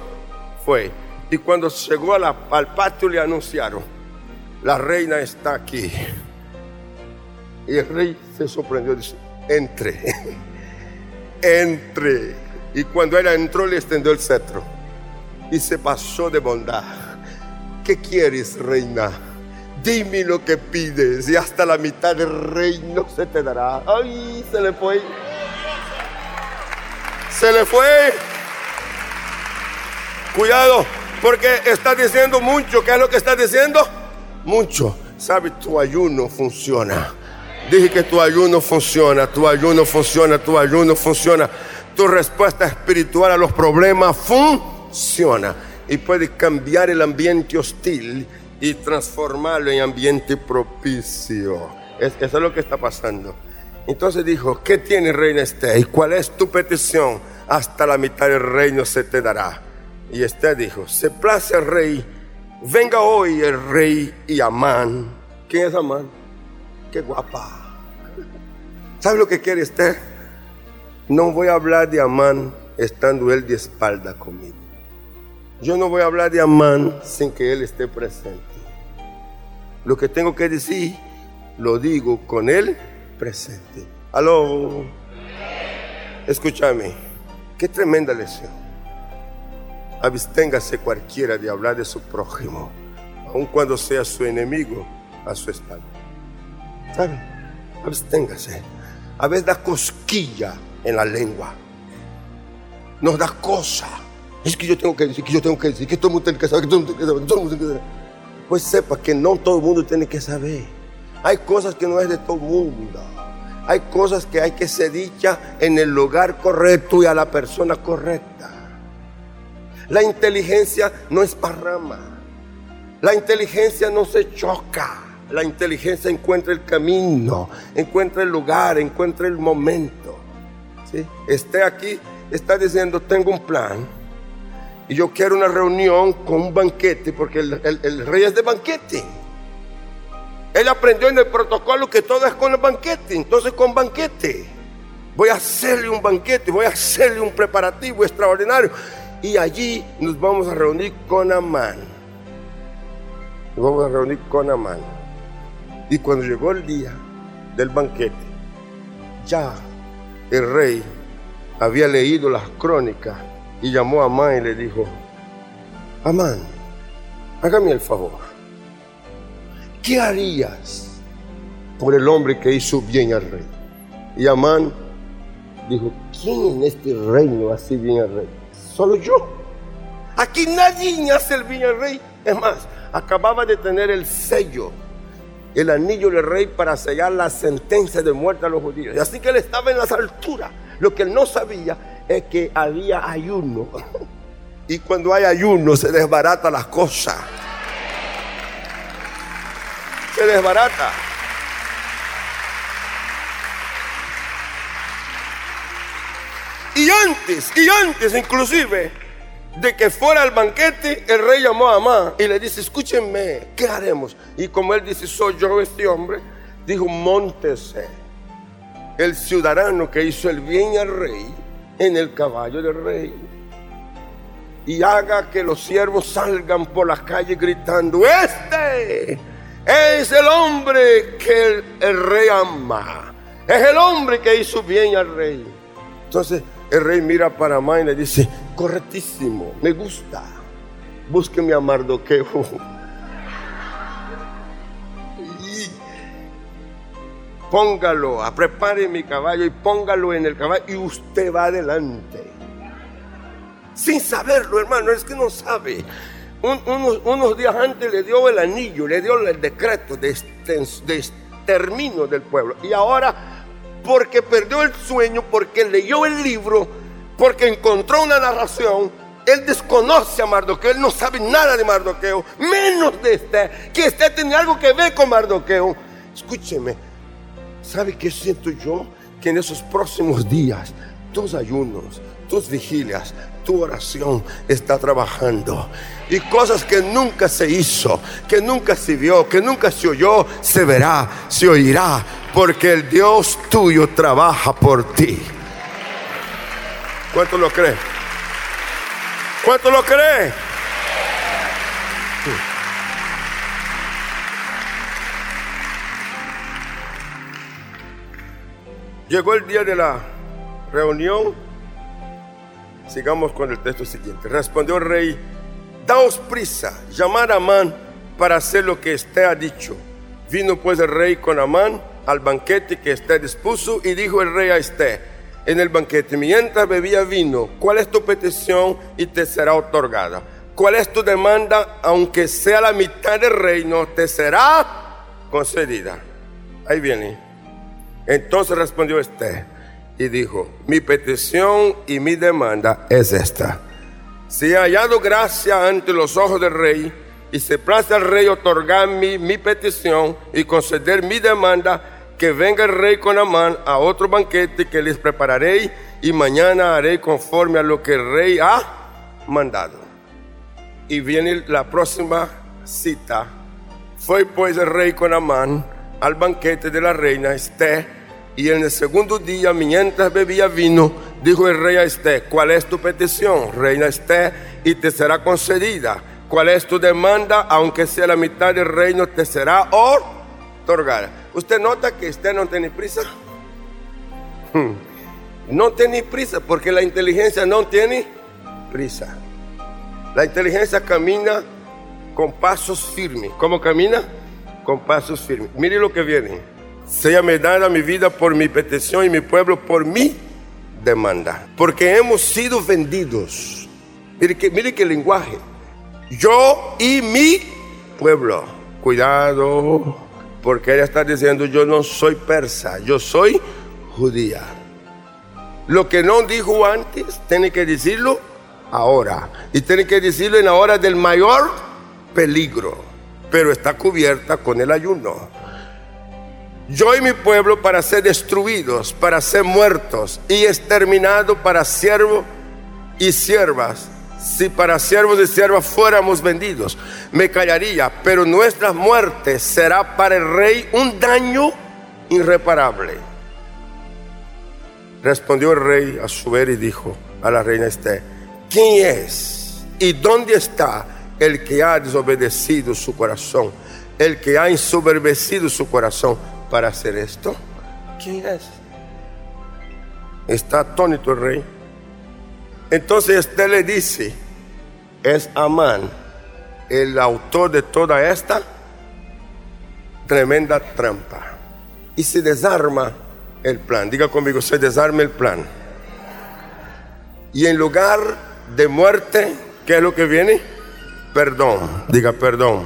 Fue. 0.65 0.91
Y 1.31 1.39
cuando 1.39 1.69
llegó 1.69 2.15
al 2.15 2.75
patio 2.75 3.09
le 3.09 3.21
anunciaron, 3.21 3.83
la 4.65 4.77
reina 4.77 5.21
está 5.21 5.55
aquí. 5.55 5.91
Y 7.67 7.79
el 7.79 7.89
rey 7.89 8.19
se 8.37 8.49
sorprendió, 8.49 8.95
dice, 8.97 9.15
entre. 9.49 10.03
entre. 11.43 12.35
Y 12.75 12.85
cuando 12.85 13.19
ella 13.19 13.35
entró 13.35 13.67
le 13.67 13.77
extendió 13.77 14.13
el 14.13 14.19
cetro 14.19 14.65
y 15.51 15.61
se 15.61 15.79
pasó 15.79 16.31
de 16.31 16.39
bondad. 16.39 16.83
¿Qué 17.85 18.01
quieres, 18.01 18.59
reina? 18.59 19.11
Dime 19.83 20.25
lo 20.25 20.45
que 20.45 20.57
pides 20.57 21.29
y 21.29 21.37
hasta 21.37 21.67
la 21.67 21.77
mitad 21.77 22.15
del 22.15 22.31
reino 22.53 23.07
se 23.15 23.27
te 23.27 23.43
dará. 23.43 23.83
Ay, 23.87 24.45
se 24.51 24.61
le 24.61 24.73
fue. 24.73 25.03
Se 27.39 27.53
le 27.53 27.67
fue. 27.67 28.15
Cuidado, 30.37 30.87
porque 31.21 31.61
está 31.67 31.95
diciendo 31.95 32.41
mucho. 32.41 32.83
¿Qué 32.83 32.93
es 32.93 32.99
lo 32.99 33.09
que 33.09 33.17
está 33.17 33.37
diciendo? 33.37 33.87
Mucho. 34.45 34.97
¿Sabe? 35.19 35.51
Tu 35.51 35.79
ayuno 35.79 36.29
funciona. 36.29 37.13
Dije 37.71 37.91
que 37.91 38.03
tu 38.03 38.21
ayuno 38.21 38.61
funciona, 38.61 39.27
tu 39.27 39.49
ayuno 39.49 39.85
funciona, 39.85 40.39
tu 40.39 40.59
ayuno 40.59 40.95
funciona. 40.95 41.49
Tu 41.97 42.07
respuesta 42.07 42.67
espiritual 42.67 43.33
a 43.33 43.37
los 43.37 43.53
problemas 43.53 44.17
funciona 44.17 45.55
y 45.89 45.99
puede 45.99 46.31
cambiar 46.37 46.91
el 46.91 47.03
ambiente 47.03 47.59
hostil 47.59 48.27
y 48.61 48.75
transformarlo 48.75 49.71
en 49.71 49.81
ambiente 49.81 50.37
propicio. 50.37 51.69
Es, 52.01 52.15
eso 52.21 52.37
es 52.37 52.43
lo 52.43 52.55
que 52.55 52.61
está 52.61 52.77
pasando. 52.77 53.35
Entonces 53.87 54.25
dijo, 54.25 54.63
¿qué 54.63 54.79
tiene 54.79 55.13
reina 55.13 55.43
Esté? 55.43 55.79
¿Y 55.79 55.85
cuál 55.85 56.13
es 56.13 56.31
tu 56.31 56.49
petición? 56.51 57.21
Hasta 57.49 57.87
la 57.87 57.99
mitad 57.99 58.29
del 58.29 58.41
reino 58.41 58.85
se 58.85 59.05
te 59.05 59.21
dará. 59.21 59.61
Y 60.13 60.23
Esté 60.23 60.55
dijo, 60.55 60.87
se 60.87 61.11
place 61.11 61.57
el 61.57 61.67
rey, 61.67 62.05
venga 62.63 63.01
hoy 63.01 63.41
el 63.41 63.61
rey 63.71 64.15
y 64.27 64.41
Amán. 64.41 65.11
¿Quién 65.49 65.69
es 65.69 65.75
Amán? 65.75 66.22
Qué 66.93 67.01
guapa. 67.01 67.49
¿Sabe 69.01 69.19
lo 69.19 69.27
que 69.27 69.41
quiere 69.41 69.63
usted? 69.63 69.97
No 71.09 71.33
voy 71.33 71.49
a 71.49 71.55
hablar 71.55 71.91
de 71.91 72.03
Amán 72.03 72.55
estando 72.77 73.33
él 73.33 73.47
de 73.47 73.55
espalda 73.55 74.15
conmigo. 74.19 74.57
Yo 75.63 75.79
no 75.79 75.89
voy 75.89 76.03
a 76.03 76.05
hablar 76.05 76.31
de 76.31 76.43
Amán 76.43 77.01
sin 77.03 77.33
que 77.33 77.51
él 77.51 77.63
esté 77.63 77.89
presente. 77.89 78.41
Lo 79.87 79.97
que 79.97 80.09
tengo 80.09 80.35
que 80.35 80.51
decir, 80.51 80.95
lo 81.57 81.79
digo 81.79 82.27
con 82.27 82.51
él 82.51 82.77
presente. 83.19 83.87
Aló. 84.13 84.85
Escúchame. 86.27 86.93
Qué 87.57 87.69
tremenda 87.69 88.13
lección. 88.13 88.51
Absténgase 90.03 90.77
cualquiera 90.77 91.39
de 91.39 91.49
hablar 91.49 91.77
de 91.77 91.87
su 91.87 92.01
prójimo, 92.03 92.71
aun 93.29 93.47
cuando 93.47 93.79
sea 93.79 94.05
su 94.05 94.27
enemigo, 94.27 94.87
a 95.25 95.35
su 95.35 95.51
espalda. 95.51 95.92
¿Sabe? 96.95 97.19
Absténgase. 97.85 98.63
A 99.19 99.29
veces 99.29 99.47
da 99.47 99.63
cosquilla 99.63 100.55
en 100.85 100.97
la 100.97 101.05
lengua. 101.05 101.55
Nos 103.01 103.19
da 103.19 103.29
cosa. 103.29 103.89
Es 104.45 104.57
que 104.57 104.67
yo 104.67 104.77
tengo 104.77 104.97
que 104.97 105.07
decir, 105.07 105.25
que 105.25 105.33
yo 105.33 105.41
tengo 105.41 105.59
que 105.59 105.69
decir, 105.69 105.87
que 105.87 105.97
todo 105.97 106.09
el 106.09 106.13
mundo 106.15 106.25
tiene 106.25 106.39
que 106.39 106.49
saber, 106.49 106.65
que 106.65 106.71
todo 106.71 106.81
el 106.81 106.87
que 106.87 107.05
saber, 107.05 107.27
todo 107.27 107.39
el 107.39 107.45
mundo 107.45 107.57
tiene 107.57 107.59
que 107.59 107.67
saber. 107.67 107.83
Pues 108.49 108.63
sepa 108.63 108.97
que 108.99 109.15
no 109.15 109.37
todo 109.37 109.57
el 109.57 109.63
mundo 109.63 109.85
tiene 109.85 110.07
que 110.07 110.21
saber. 110.21 110.65
Hay 111.23 111.39
cosas 111.39 111.75
que 111.75 111.87
no 111.87 112.01
es 112.01 112.09
de 112.09 112.19
todo 112.19 112.37
el 112.37 112.43
mundo. 112.43 113.01
Hay 113.67 113.81
cosas 113.93 114.27
que 114.27 114.41
hay 114.41 114.53
que 114.53 114.67
ser 114.67 114.91
dichas 114.91 115.39
en 115.61 115.79
el 115.79 115.91
lugar 115.91 116.39
correcto 116.39 117.03
y 117.03 117.07
a 117.07 117.15
la 117.15 117.31
persona 117.31 117.77
correcta. 117.77 118.51
La 119.89 120.03
inteligencia 120.03 120.93
no 121.11 121.23
es 121.23 121.35
parrama. 121.35 121.99
La 123.01 123.15
inteligencia 123.15 123.91
no 123.91 124.05
se 124.05 124.35
choca. 124.35 125.12
La 125.33 125.43
inteligencia 125.43 126.11
encuentra 126.11 126.53
el 126.53 126.65
camino, 126.65 127.49
encuentra 127.75 128.23
el 128.23 128.29
lugar, 128.29 128.79
encuentra 128.79 129.27
el 129.27 129.39
momento. 129.39 130.19
¿sí? 130.91 131.07
Esté 131.27 131.63
aquí, 131.63 131.99
está 132.31 132.59
diciendo, 132.59 133.01
tengo 133.01 133.31
un 133.31 133.41
plan 133.41 133.87
y 134.89 134.95
yo 134.95 135.11
quiero 135.11 135.37
una 135.37 135.49
reunión 135.49 136.13
con 136.13 136.43
un 136.43 136.55
banquete, 136.55 137.13
porque 137.15 137.39
el, 137.39 138.07
rey 138.07 138.25
es 138.25 138.35
de 138.35 138.43
banquete. 138.43 139.03
Él 140.53 140.69
aprendió 140.69 141.09
en 141.09 141.17
el 141.17 141.27
protocolo 141.29 141.89
que 141.89 142.03
todo 142.03 142.27
es 142.27 142.35
con 142.35 142.53
el 142.53 142.59
banquete, 142.59 143.15
entonces 143.15 143.53
con 143.53 143.73
banquete. 143.73 144.45
Voy 145.17 145.31
a 145.31 145.35
hacerle 145.35 145.89
un 145.89 146.03
banquete, 146.03 146.51
voy 146.51 146.67
a 146.67 146.71
hacerle 146.71 147.21
un 147.21 147.31
preparativo 147.31 148.05
extraordinario. 148.05 148.71
Y 149.23 149.37
allí 149.37 149.85
nos 149.99 150.21
vamos 150.21 150.49
a 150.49 150.55
reunir 150.55 150.93
con 151.09 151.33
Amán. 151.33 151.79
Nos 153.57 153.65
vamos 153.65 153.85
a 153.87 153.89
reunir 153.89 154.19
con 154.29 154.51
Amán. 154.51 155.02
Y 155.93 155.99
cuando 155.99 156.25
llegó 156.25 156.53
el 156.53 156.67
día 156.67 156.91
del 157.55 157.69
banquete, 157.69 158.15
ya 159.27 159.53
el 160.31 160.51
rey 160.51 160.83
había 161.61 161.87
leído 161.87 162.31
las 162.31 162.49
crónicas 162.59 163.19
y 163.61 163.71
llamó 163.71 164.01
a 164.01 164.07
Amán 164.07 164.39
y 164.39 164.41
le 164.41 164.55
dijo, 164.55 164.87
Amán, 166.03 166.39
hágame 167.43 167.73
el 167.73 167.81
favor. 167.81 168.13
¿Qué 169.83 170.01
harías 170.01 170.99
por 171.79 171.95
el 171.95 172.09
hombre 172.09 172.41
que 172.41 172.55
hizo 172.55 172.81
bien 172.81 173.13
al 173.13 173.31
rey? 173.31 173.47
Y 174.17 174.27
Amán 174.27 174.73
dijo, 175.69 175.93
¿quién 176.23 176.57
en 176.57 176.63
este 176.63 176.95
reino 176.95 177.53
hace 177.53 177.77
bien 177.77 178.01
al 178.01 178.15
rey? 178.15 178.29
Solo 178.75 178.97
yo. 178.97 179.29
Aquí 180.17 180.47
nadie 180.47 181.13
hace 181.13 181.35
el 181.35 181.45
bien 181.45 181.65
al 181.65 181.79
rey. 181.79 182.01
Es 182.25 182.41
más, 182.41 182.67
acababa 182.95 183.45
de 183.45 183.59
tener 183.59 183.91
el 183.91 184.07
sello, 184.07 184.73
el 185.55 185.71
anillo 185.71 186.11
del 186.11 186.25
rey 186.25 186.47
para 186.47 186.77
sellar 186.77 187.13
la 187.13 187.29
sentencia 187.31 188.03
de 188.03 188.13
muerte 188.13 188.47
a 188.47 188.49
los 188.49 188.63
judíos. 188.63 188.95
Y 188.97 188.99
así 188.99 189.21
que 189.21 189.29
él 189.29 189.37
estaba 189.37 189.71
en 189.71 189.79
las 189.79 189.93
alturas. 189.93 190.51
Lo 190.81 190.95
que 190.95 191.03
él 191.03 191.13
no 191.13 191.27
sabía 191.27 192.05
es 192.09 192.25
que 192.25 192.51
había 192.55 193.09
ayuno. 193.09 193.69
Y 194.69 194.79
cuando 194.79 195.13
hay 195.13 195.25
ayuno 195.25 195.77
se 195.77 195.91
desbarata 195.91 196.49
las 196.51 196.67
cosas. 196.67 197.17
Se 200.15 200.25
desbarata. 200.25 200.93
Y 206.77 206.89
antes, 206.89 207.51
y 207.57 207.69
antes 207.69 208.15
inclusive 208.15 209.02
de 209.57 209.77
que 209.77 209.91
fuera 209.91 210.25
el 210.25 210.31
banquete, 210.31 211.05
el 211.09 211.27
rey 211.27 211.43
llamó 211.43 211.69
a 211.69 211.77
Amán 211.77 212.15
y 212.19 212.27
le 212.27 212.41
dice, 212.41 212.61
escúchenme, 212.61 213.49
¿qué 213.55 213.69
haremos? 213.69 214.17
Y 214.37 214.49
como 214.49 214.75
él 214.75 214.85
dice, 214.85 215.07
soy 215.07 215.37
yo 215.39 215.61
este 215.61 215.87
hombre, 215.87 216.21
dijo, 216.67 216.87
montese 216.87 217.87
el 218.99 219.15
ciudadano 219.15 219.91
que 219.91 220.05
hizo 220.05 220.31
el 220.31 220.41
bien 220.41 220.79
al 220.79 220.89
rey 220.89 221.35
en 221.79 221.97
el 221.97 222.15
caballo 222.15 222.63
del 222.63 222.83
rey. 222.83 223.15
Y 224.65 224.83
haga 224.83 225.29
que 225.31 225.43
los 225.43 225.63
siervos 225.63 226.07
salgan 226.07 226.67
por 226.67 226.87
las 226.87 227.01
calles 227.01 227.39
gritando, 227.39 228.07
este 228.07 229.19
es 229.67 230.13
el 230.13 230.27
hombre 230.27 231.17
que 231.19 231.47
el, 231.47 231.65
el 231.81 232.03
rey 232.03 232.29
ama. 232.29 233.13
Es 233.47 233.69
el 233.69 233.77
hombre 233.77 234.21
que 234.21 234.37
hizo 234.37 234.63
bien 234.63 234.97
al 234.97 235.15
rey. 235.15 235.45
Entonces, 236.05 236.43
el 236.71 236.81
rey 236.81 237.01
mira 237.01 237.29
para 237.29 237.57
Amán 237.57 237.81
y 237.81 237.85
le 237.85 237.95
dice, 237.95 238.29
correctísimo, 238.55 239.55
me 239.63 239.73
gusta. 239.73 240.23
Búsqueme 241.09 241.53
a 241.53 241.61
Mardoqueo. 241.61 242.27
Y 245.41 245.69
póngalo, 247.51 248.21
prepare 248.35 248.89
mi 248.89 249.03
caballo 249.03 249.45
y 249.45 249.51
póngalo 249.51 250.15
en 250.15 250.27
el 250.27 250.37
caballo 250.37 250.65
y 250.69 250.77
usted 250.77 251.33
va 251.33 251.47
adelante. 251.47 252.31
Sin 253.75 254.01
saberlo, 254.01 254.61
hermano, 254.61 254.93
es 254.93 255.05
que 255.05 255.15
no 255.15 255.31
sabe. 255.31 255.85
unos, 256.43 257.37
días 257.37 257.55
antes 257.55 257.93
le 257.93 258.03
dio 258.03 258.29
el 258.29 258.39
anillo, 258.39 258.87
le 258.87 259.01
dio 259.01 259.19
el 259.27 259.41
decreto 259.41 259.97
de, 259.97 260.17
de 260.45 260.97
exterminio 260.97 262.07
del 262.07 262.23
pueblo. 262.23 262.57
Y 262.63 262.73
ahora 262.73 263.43
porque 263.85 264.23
perdió 264.23 264.63
el 264.63 264.73
sueño, 264.75 265.23
porque 265.31 265.65
leyó 265.65 266.07
el 266.07 266.23
libro, 266.23 266.69
porque 267.17 267.49
encontró 267.49 268.03
una 268.03 268.19
narración. 268.19 268.91
Él 269.25 269.47
desconoce 269.47 270.21
a 270.21 270.27
Mardoqueo, 270.27 270.73
él 270.73 270.81
no 270.81 270.91
sabe 270.91 271.21
nada 271.21 271.57
de 271.57 271.65
Mardoqueo, 271.65 272.25
menos 272.39 273.01
de 273.03 273.15
este, 273.15 273.51
que 273.73 273.87
este 273.87 274.11
tiene 274.11 274.35
algo 274.35 274.59
que 274.59 274.73
ver 274.73 274.95
con 274.95 275.09
Mardoqueo. 275.09 275.77
Escúcheme, 276.13 276.77
¿sabe 277.63 277.97
qué 277.97 278.11
siento 278.11 278.51
yo? 278.51 278.85
Que 279.21 279.31
en 279.31 279.39
esos 279.39 279.63
próximos 279.63 280.29
días, 280.29 280.73
tus 281.13 281.35
ayunos, 281.35 282.01
tus 282.29 282.49
vigilias, 282.49 283.15
tu 283.45 283.63
oración 283.63 284.25
está 284.49 284.79
trabajando. 284.79 285.69
Y 286.11 286.19
cosas 286.21 286.65
que 286.65 286.83
nunca 286.83 287.29
se 287.29 287.49
hizo, 287.49 288.01
que 288.27 288.41
nunca 288.41 288.75
se 288.75 288.97
vio, 288.97 289.29
que 289.29 289.41
nunca 289.41 289.71
se 289.71 289.89
oyó, 289.89 290.27
se 290.41 290.65
verá, 290.65 291.09
se 291.29 291.49
oirá, 291.49 292.05
porque 292.35 292.73
el 292.73 292.89
Dios 292.89 293.39
tuyo 293.49 293.89
trabaja 293.89 294.53
por 294.53 294.93
ti. 294.95 295.21
¿Cuánto 297.13 297.37
lo 297.37 297.51
cree? 297.51 297.75
¿Cuánto 299.45 299.71
lo 299.71 299.83
cree? 299.83 300.33
Llegó 309.11 309.35
el 309.35 309.47
día 309.47 309.63
de 309.63 309.77
la 309.77 310.01
reunión. 310.73 311.35
Sigamos 312.89 313.33
con 313.33 313.51
el 313.51 313.59
texto 313.59 313.85
siguiente. 313.85 314.31
Respondió 314.31 314.79
el 314.79 314.85
rey, 314.85 315.19
daos 315.87 316.17
prisa, 316.17 316.81
llamar 316.91 317.31
a 317.31 317.37
Amán 317.37 317.75
para 318.17 318.37
hacer 318.37 318.65
lo 318.65 318.81
que 318.81 318.95
esté 318.95 319.27
ha 319.27 319.35
dicho. 319.35 319.77
Vino 320.31 320.57
pues 320.57 320.79
el 320.79 320.89
rey 320.89 321.17
con 321.17 321.39
Amán 321.39 321.83
al 322.07 322.21
banquete 322.21 322.81
que 322.81 322.93
esté 322.93 323.19
dispuso 323.19 323.83
y 323.85 323.93
dijo 323.93 324.23
el 324.23 324.33
rey 324.33 324.49
a 324.49 324.57
este 324.57 325.12
en 325.47 325.61
el 325.61 325.69
banquete, 325.69 326.17
mientras 326.17 326.69
bebía 326.69 327.03
vino, 327.03 327.49
¿cuál 327.59 327.79
es 327.79 327.91
tu 327.91 328.05
petición 328.05 328.79
y 328.97 329.07
te 329.07 329.27
será 329.27 329.55
otorgada? 329.55 330.23
¿Cuál 330.55 330.77
es 330.77 330.93
tu 330.93 331.03
demanda, 331.03 331.79
aunque 331.83 332.29
sea 332.29 332.61
la 332.61 332.73
mitad 332.73 333.19
del 333.19 333.33
reino, 333.33 333.89
te 333.89 334.07
será 334.07 334.67
concedida? 335.31 335.99
Ahí 336.69 336.81
viene. 336.81 337.19
Entonces 338.07 338.57
respondió 338.57 338.99
este 338.99 339.45
y 339.99 340.09
dijo, 340.09 340.49
mi 340.67 340.81
petición 340.81 341.77
y 341.87 342.01
mi 342.01 342.17
demanda 342.17 342.87
es 342.91 343.13
esta. 343.13 343.61
Si 344.29 344.53
he 344.53 344.57
hallado 344.57 345.01
gracia 345.01 345.67
ante 345.67 345.93
los 345.93 346.17
ojos 346.17 346.41
del 346.41 346.53
rey, 346.53 346.93
y 347.33 347.41
se 347.41 347.59
place 347.59 347.95
al 347.95 348.03
rey 348.03 348.29
otorgar 348.29 348.87
mi, 348.87 349.19
mi 349.19 349.39
petición 349.39 350.17
y 350.35 350.45
conceder 350.45 351.03
mi 351.03 351.19
demanda, 351.19 351.92
que 352.23 352.31
venga 352.31 352.63
el 352.63 352.71
rey 352.71 352.99
con 352.99 353.19
Amán 353.19 353.59
a 353.67 353.79
otro 353.79 354.09
banquete 354.09 354.67
que 354.67 354.81
les 354.81 354.97
prepararé 354.97 355.73
y 356.01 356.13
mañana 356.13 356.77
haré 356.77 357.01
conforme 357.01 357.59
a 357.59 357.65
lo 357.65 357.83
que 357.83 357.95
el 357.95 358.13
rey 358.13 358.39
ha 358.39 358.63
mandado. 359.27 359.81
Y 360.87 361.01
viene 361.01 361.43
la 361.49 361.69
próxima 361.69 362.29
cita. 362.63 363.27
Fue 363.99 364.25
pues 364.25 364.57
el 364.57 364.69
rey 364.69 364.93
con 364.93 365.13
Amán 365.13 365.67
al 366.01 366.15
banquete 366.15 366.71
de 366.71 366.81
la 366.81 366.93
reina 366.93 367.35
Esté 367.35 367.89
y 368.37 368.51
en 368.51 368.63
el 368.63 368.71
segundo 368.71 369.19
día, 369.19 369.53
mientras 369.53 370.13
bebía 370.13 370.47
vino, 370.47 370.93
dijo 371.25 371.49
el 371.49 371.61
rey 371.61 371.75
a 371.75 371.83
Esté, 371.83 372.23
¿cuál 372.23 372.53
es 372.53 372.67
tu 372.67 372.79
petición, 372.79 373.51
reina 373.53 373.87
Esté? 373.87 374.33
Y 374.63 374.77
te 374.77 374.93
será 374.93 375.25
concedida 375.25 376.01
¿Cuál 376.29 376.51
es 376.51 376.69
tu 376.69 376.79
demanda? 376.79 377.41
Aunque 377.41 377.85
sea 377.85 378.07
la 378.07 378.15
mitad 378.15 378.55
del 378.55 378.67
reino, 378.67 379.09
te 379.09 379.27
será 379.27 379.69
otorgada. 379.73 381.22
¿Usted 381.35 381.61
nota 381.61 381.97
que 381.97 382.09
usted 382.09 382.35
no 382.35 382.47
tiene 382.47 382.71
prisa? 382.71 383.03
Hmm. 384.53 384.73
No 385.51 385.73
tiene 385.73 386.03
prisa 386.03 386.41
porque 386.41 386.71
la 386.71 386.83
inteligencia 386.83 387.47
no 387.47 387.67
tiene 387.67 388.07
prisa. 388.71 389.19
La 390.15 390.25
inteligencia 390.25 390.81
camina 390.81 391.43
con 392.15 392.33
pasos 392.33 392.93
firmes. 392.95 393.31
¿Cómo 393.39 393.61
camina? 393.61 394.03
Con 394.65 394.81
pasos 394.81 395.21
firmes. 395.21 395.51
Mire 395.57 395.79
lo 395.79 395.93
que 395.93 396.03
viene. 396.03 396.41
Sea 396.87 397.23
me 397.23 397.39
dada 397.39 397.69
mi 397.69 397.81
vida 397.81 398.11
por 398.11 398.35
mi 398.35 398.49
petición 398.49 399.05
y 399.07 399.11
mi 399.11 399.21
pueblo 399.21 399.59
por 399.59 399.85
mi 399.85 400.17
demanda. 400.85 401.47
Porque 401.57 401.97
hemos 401.97 402.21
sido 402.21 402.63
vendidos. 402.63 403.69
Mire 404.21 404.37
que, 404.37 404.51
mire 404.51 404.75
qué 404.75 404.85
lenguaje 404.85 405.39
yo 406.19 406.77
y 406.79 407.01
mi 407.01 407.41
pueblo. 407.99 408.45
Cuidado, 408.83 409.97
porque 410.43 410.75
ella 410.75 410.85
está 410.85 411.05
diciendo, 411.05 411.45
yo 411.47 411.65
no 411.65 411.83
soy 411.83 412.17
persa, 412.17 412.79
yo 412.81 412.99
soy 412.99 413.41
judía. 413.97 414.43
Lo 415.69 415.89
que 415.89 416.03
no 416.03 416.23
dijo 416.23 416.67
antes, 416.67 417.21
tiene 417.29 417.51
que 417.53 417.65
decirlo 417.65 418.19
ahora. 418.73 419.29
Y 419.53 419.61
tiene 419.61 419.87
que 419.87 420.01
decirlo 420.01 420.39
en 420.39 420.47
la 420.47 420.55
hora 420.55 420.79
del 420.79 420.97
mayor 420.97 421.51
peligro. 422.15 422.77
Pero 423.31 423.53
está 423.53 423.75
cubierta 423.75 424.37
con 424.39 424.61
el 424.61 424.73
ayuno. 424.73 425.29
Yo 426.69 426.95
y 426.97 427.01
mi 427.01 427.13
pueblo 427.13 427.63
para 427.63 427.81
ser 427.83 428.03
destruidos, 428.03 428.93
para 428.93 429.21
ser 429.21 429.45
muertos 429.45 430.21
y 430.29 430.45
exterminados 430.45 431.37
para 431.39 431.65
siervos 431.65 432.25
y 432.99 433.13
siervas 433.13 433.89
si 434.23 434.49
para 434.49 434.79
siervos 434.79 435.19
y 435.19 435.27
siervas 435.27 435.67
fuéramos 435.67 436.23
vendidos, 436.23 436.79
me 437.11 437.31
callaría, 437.31 437.91
pero 438.05 438.25
nuestra 438.25 438.73
muerte 438.73 439.39
será 439.39 439.97
para 439.97 440.17
el 440.17 440.33
rey 440.33 440.69
un 440.73 441.01
daño 441.01 441.51
irreparable. 442.09 442.95
Respondió 445.03 445.53
el 445.53 445.61
rey 445.61 445.99
a 446.03 446.07
su 446.07 446.31
vez 446.31 446.49
y 446.51 446.57
dijo 446.57 446.97
a 447.23 447.31
la 447.31 447.43
reina 447.43 447.67
Esther, 447.67 448.03
¿quién 448.49 448.87
es 448.87 449.65
y 449.79 449.93
dónde 449.95 450.35
está 450.35 450.87
el 451.19 451.43
que 451.43 451.63
ha 451.63 451.81
desobedecido 451.81 452.75
su 452.75 452.97
corazón, 452.97 453.51
el 453.99 454.21
que 454.21 454.39
ha 454.39 454.49
ensoberbecido 454.49 455.49
su 455.49 455.69
corazón 455.69 456.17
para 456.49 456.69
hacer 456.69 456.97
esto? 456.97 457.35
¿Quién 458.03 458.25
es? 458.27 458.43
Está 460.29 460.61
atónito 460.61 461.11
el 461.13 461.21
rey. 461.21 461.45
Entonces 462.73 463.27
Esther 463.27 463.51
le 463.51 463.63
dice, 463.63 464.15
es 465.03 465.29
Amán 465.35 465.91
el 466.71 466.99
autor 466.99 467.51
de 467.51 467.61
toda 467.61 468.03
esta 468.11 468.41
tremenda 470.07 470.59
trampa. 470.59 471.37
Y 471.97 472.03
se 472.03 472.23
desarma 472.23 472.91
el 473.43 473.59
plan. 473.59 473.91
Diga 473.91 474.09
conmigo, 474.09 474.41
se 474.41 474.57
desarma 474.57 475.03
el 475.03 475.11
plan. 475.11 475.45
Y 477.35 477.45
en 477.45 477.59
lugar 477.59 478.01
de 478.57 478.69
muerte, 478.69 479.35
¿qué 479.67 479.77
es 479.77 479.83
lo 479.83 479.95
que 479.95 480.07
viene? 480.07 480.41
Perdón. 481.13 481.85
Diga 481.89 482.15
perdón. 482.15 482.65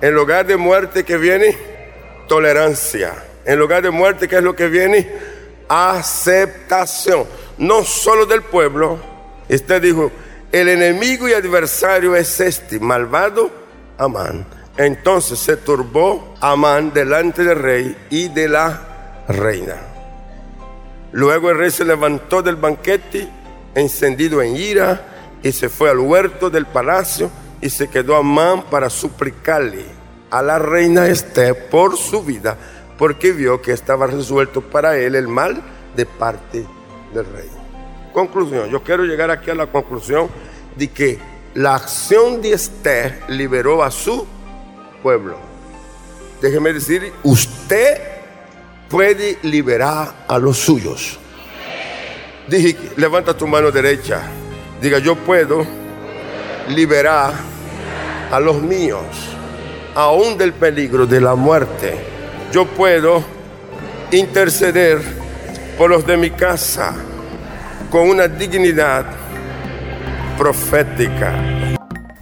En 0.00 0.14
lugar 0.14 0.46
de 0.46 0.56
muerte, 0.56 1.04
¿qué 1.04 1.18
viene? 1.18 1.54
Tolerancia. 2.28 3.12
En 3.44 3.58
lugar 3.58 3.82
de 3.82 3.90
muerte, 3.90 4.26
¿qué 4.26 4.36
es 4.36 4.42
lo 4.42 4.56
que 4.56 4.68
viene? 4.68 5.06
Aceptación. 5.68 7.26
No 7.58 7.84
solo 7.84 8.24
del 8.24 8.40
pueblo. 8.40 9.17
Usted 9.48 9.82
dijo, 9.82 10.12
el 10.52 10.68
enemigo 10.68 11.28
y 11.28 11.32
adversario 11.32 12.16
es 12.16 12.40
este, 12.40 12.80
malvado 12.80 13.50
Amán. 13.96 14.46
Entonces 14.76 15.38
se 15.38 15.56
turbó 15.56 16.34
Amán 16.40 16.92
delante 16.92 17.42
del 17.44 17.58
rey 17.58 17.96
y 18.10 18.28
de 18.28 18.48
la 18.48 19.24
reina. 19.28 19.76
Luego 21.12 21.50
el 21.50 21.58
rey 21.58 21.70
se 21.70 21.84
levantó 21.84 22.42
del 22.42 22.56
banquete, 22.56 23.28
encendido 23.74 24.42
en 24.42 24.56
ira, 24.56 25.00
y 25.42 25.52
se 25.52 25.68
fue 25.68 25.90
al 25.90 25.98
huerto 25.98 26.50
del 26.50 26.66
palacio 26.66 27.30
y 27.60 27.70
se 27.70 27.88
quedó 27.88 28.16
Amán 28.16 28.64
para 28.70 28.90
suplicarle 28.90 29.84
a 30.30 30.42
la 30.42 30.58
reina 30.58 31.06
Esther 31.06 31.68
por 31.68 31.96
su 31.96 32.22
vida, 32.22 32.56
porque 32.98 33.32
vio 33.32 33.62
que 33.62 33.72
estaba 33.72 34.06
resuelto 34.06 34.60
para 34.60 34.96
él 34.96 35.14
el 35.14 35.28
mal 35.28 35.62
de 35.96 36.06
parte 36.06 36.66
del 37.14 37.24
rey. 37.26 37.57
Conclusión, 38.12 38.70
yo 38.70 38.82
quiero 38.82 39.04
llegar 39.04 39.30
aquí 39.30 39.50
a 39.50 39.54
la 39.54 39.66
conclusión 39.66 40.28
de 40.76 40.88
que 40.88 41.18
la 41.54 41.74
acción 41.74 42.40
de 42.40 42.52
Esther 42.52 43.22
liberó 43.28 43.82
a 43.82 43.90
su 43.90 44.26
pueblo. 45.02 45.36
Déjeme 46.40 46.72
decir, 46.72 47.12
usted 47.24 48.00
puede 48.88 49.38
liberar 49.42 50.24
a 50.28 50.38
los 50.38 50.56
suyos. 50.56 51.18
Dije, 52.46 52.76
levanta 52.96 53.36
tu 53.36 53.46
mano 53.46 53.70
derecha. 53.70 54.22
Diga, 54.80 54.98
yo 54.98 55.16
puedo 55.16 55.66
liberar 56.68 57.34
a 58.30 58.40
los 58.40 58.62
míos, 58.62 59.04
aún 59.94 60.38
del 60.38 60.52
peligro 60.52 61.06
de 61.06 61.20
la 61.20 61.34
muerte. 61.34 61.98
Yo 62.52 62.66
puedo 62.66 63.22
interceder 64.12 65.00
por 65.76 65.90
los 65.90 66.06
de 66.06 66.16
mi 66.16 66.30
casa 66.30 66.94
con 67.90 68.08
una 68.08 68.28
dignidad 68.28 69.06
profética. 70.36 71.77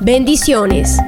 Bendiciones. 0.00 0.98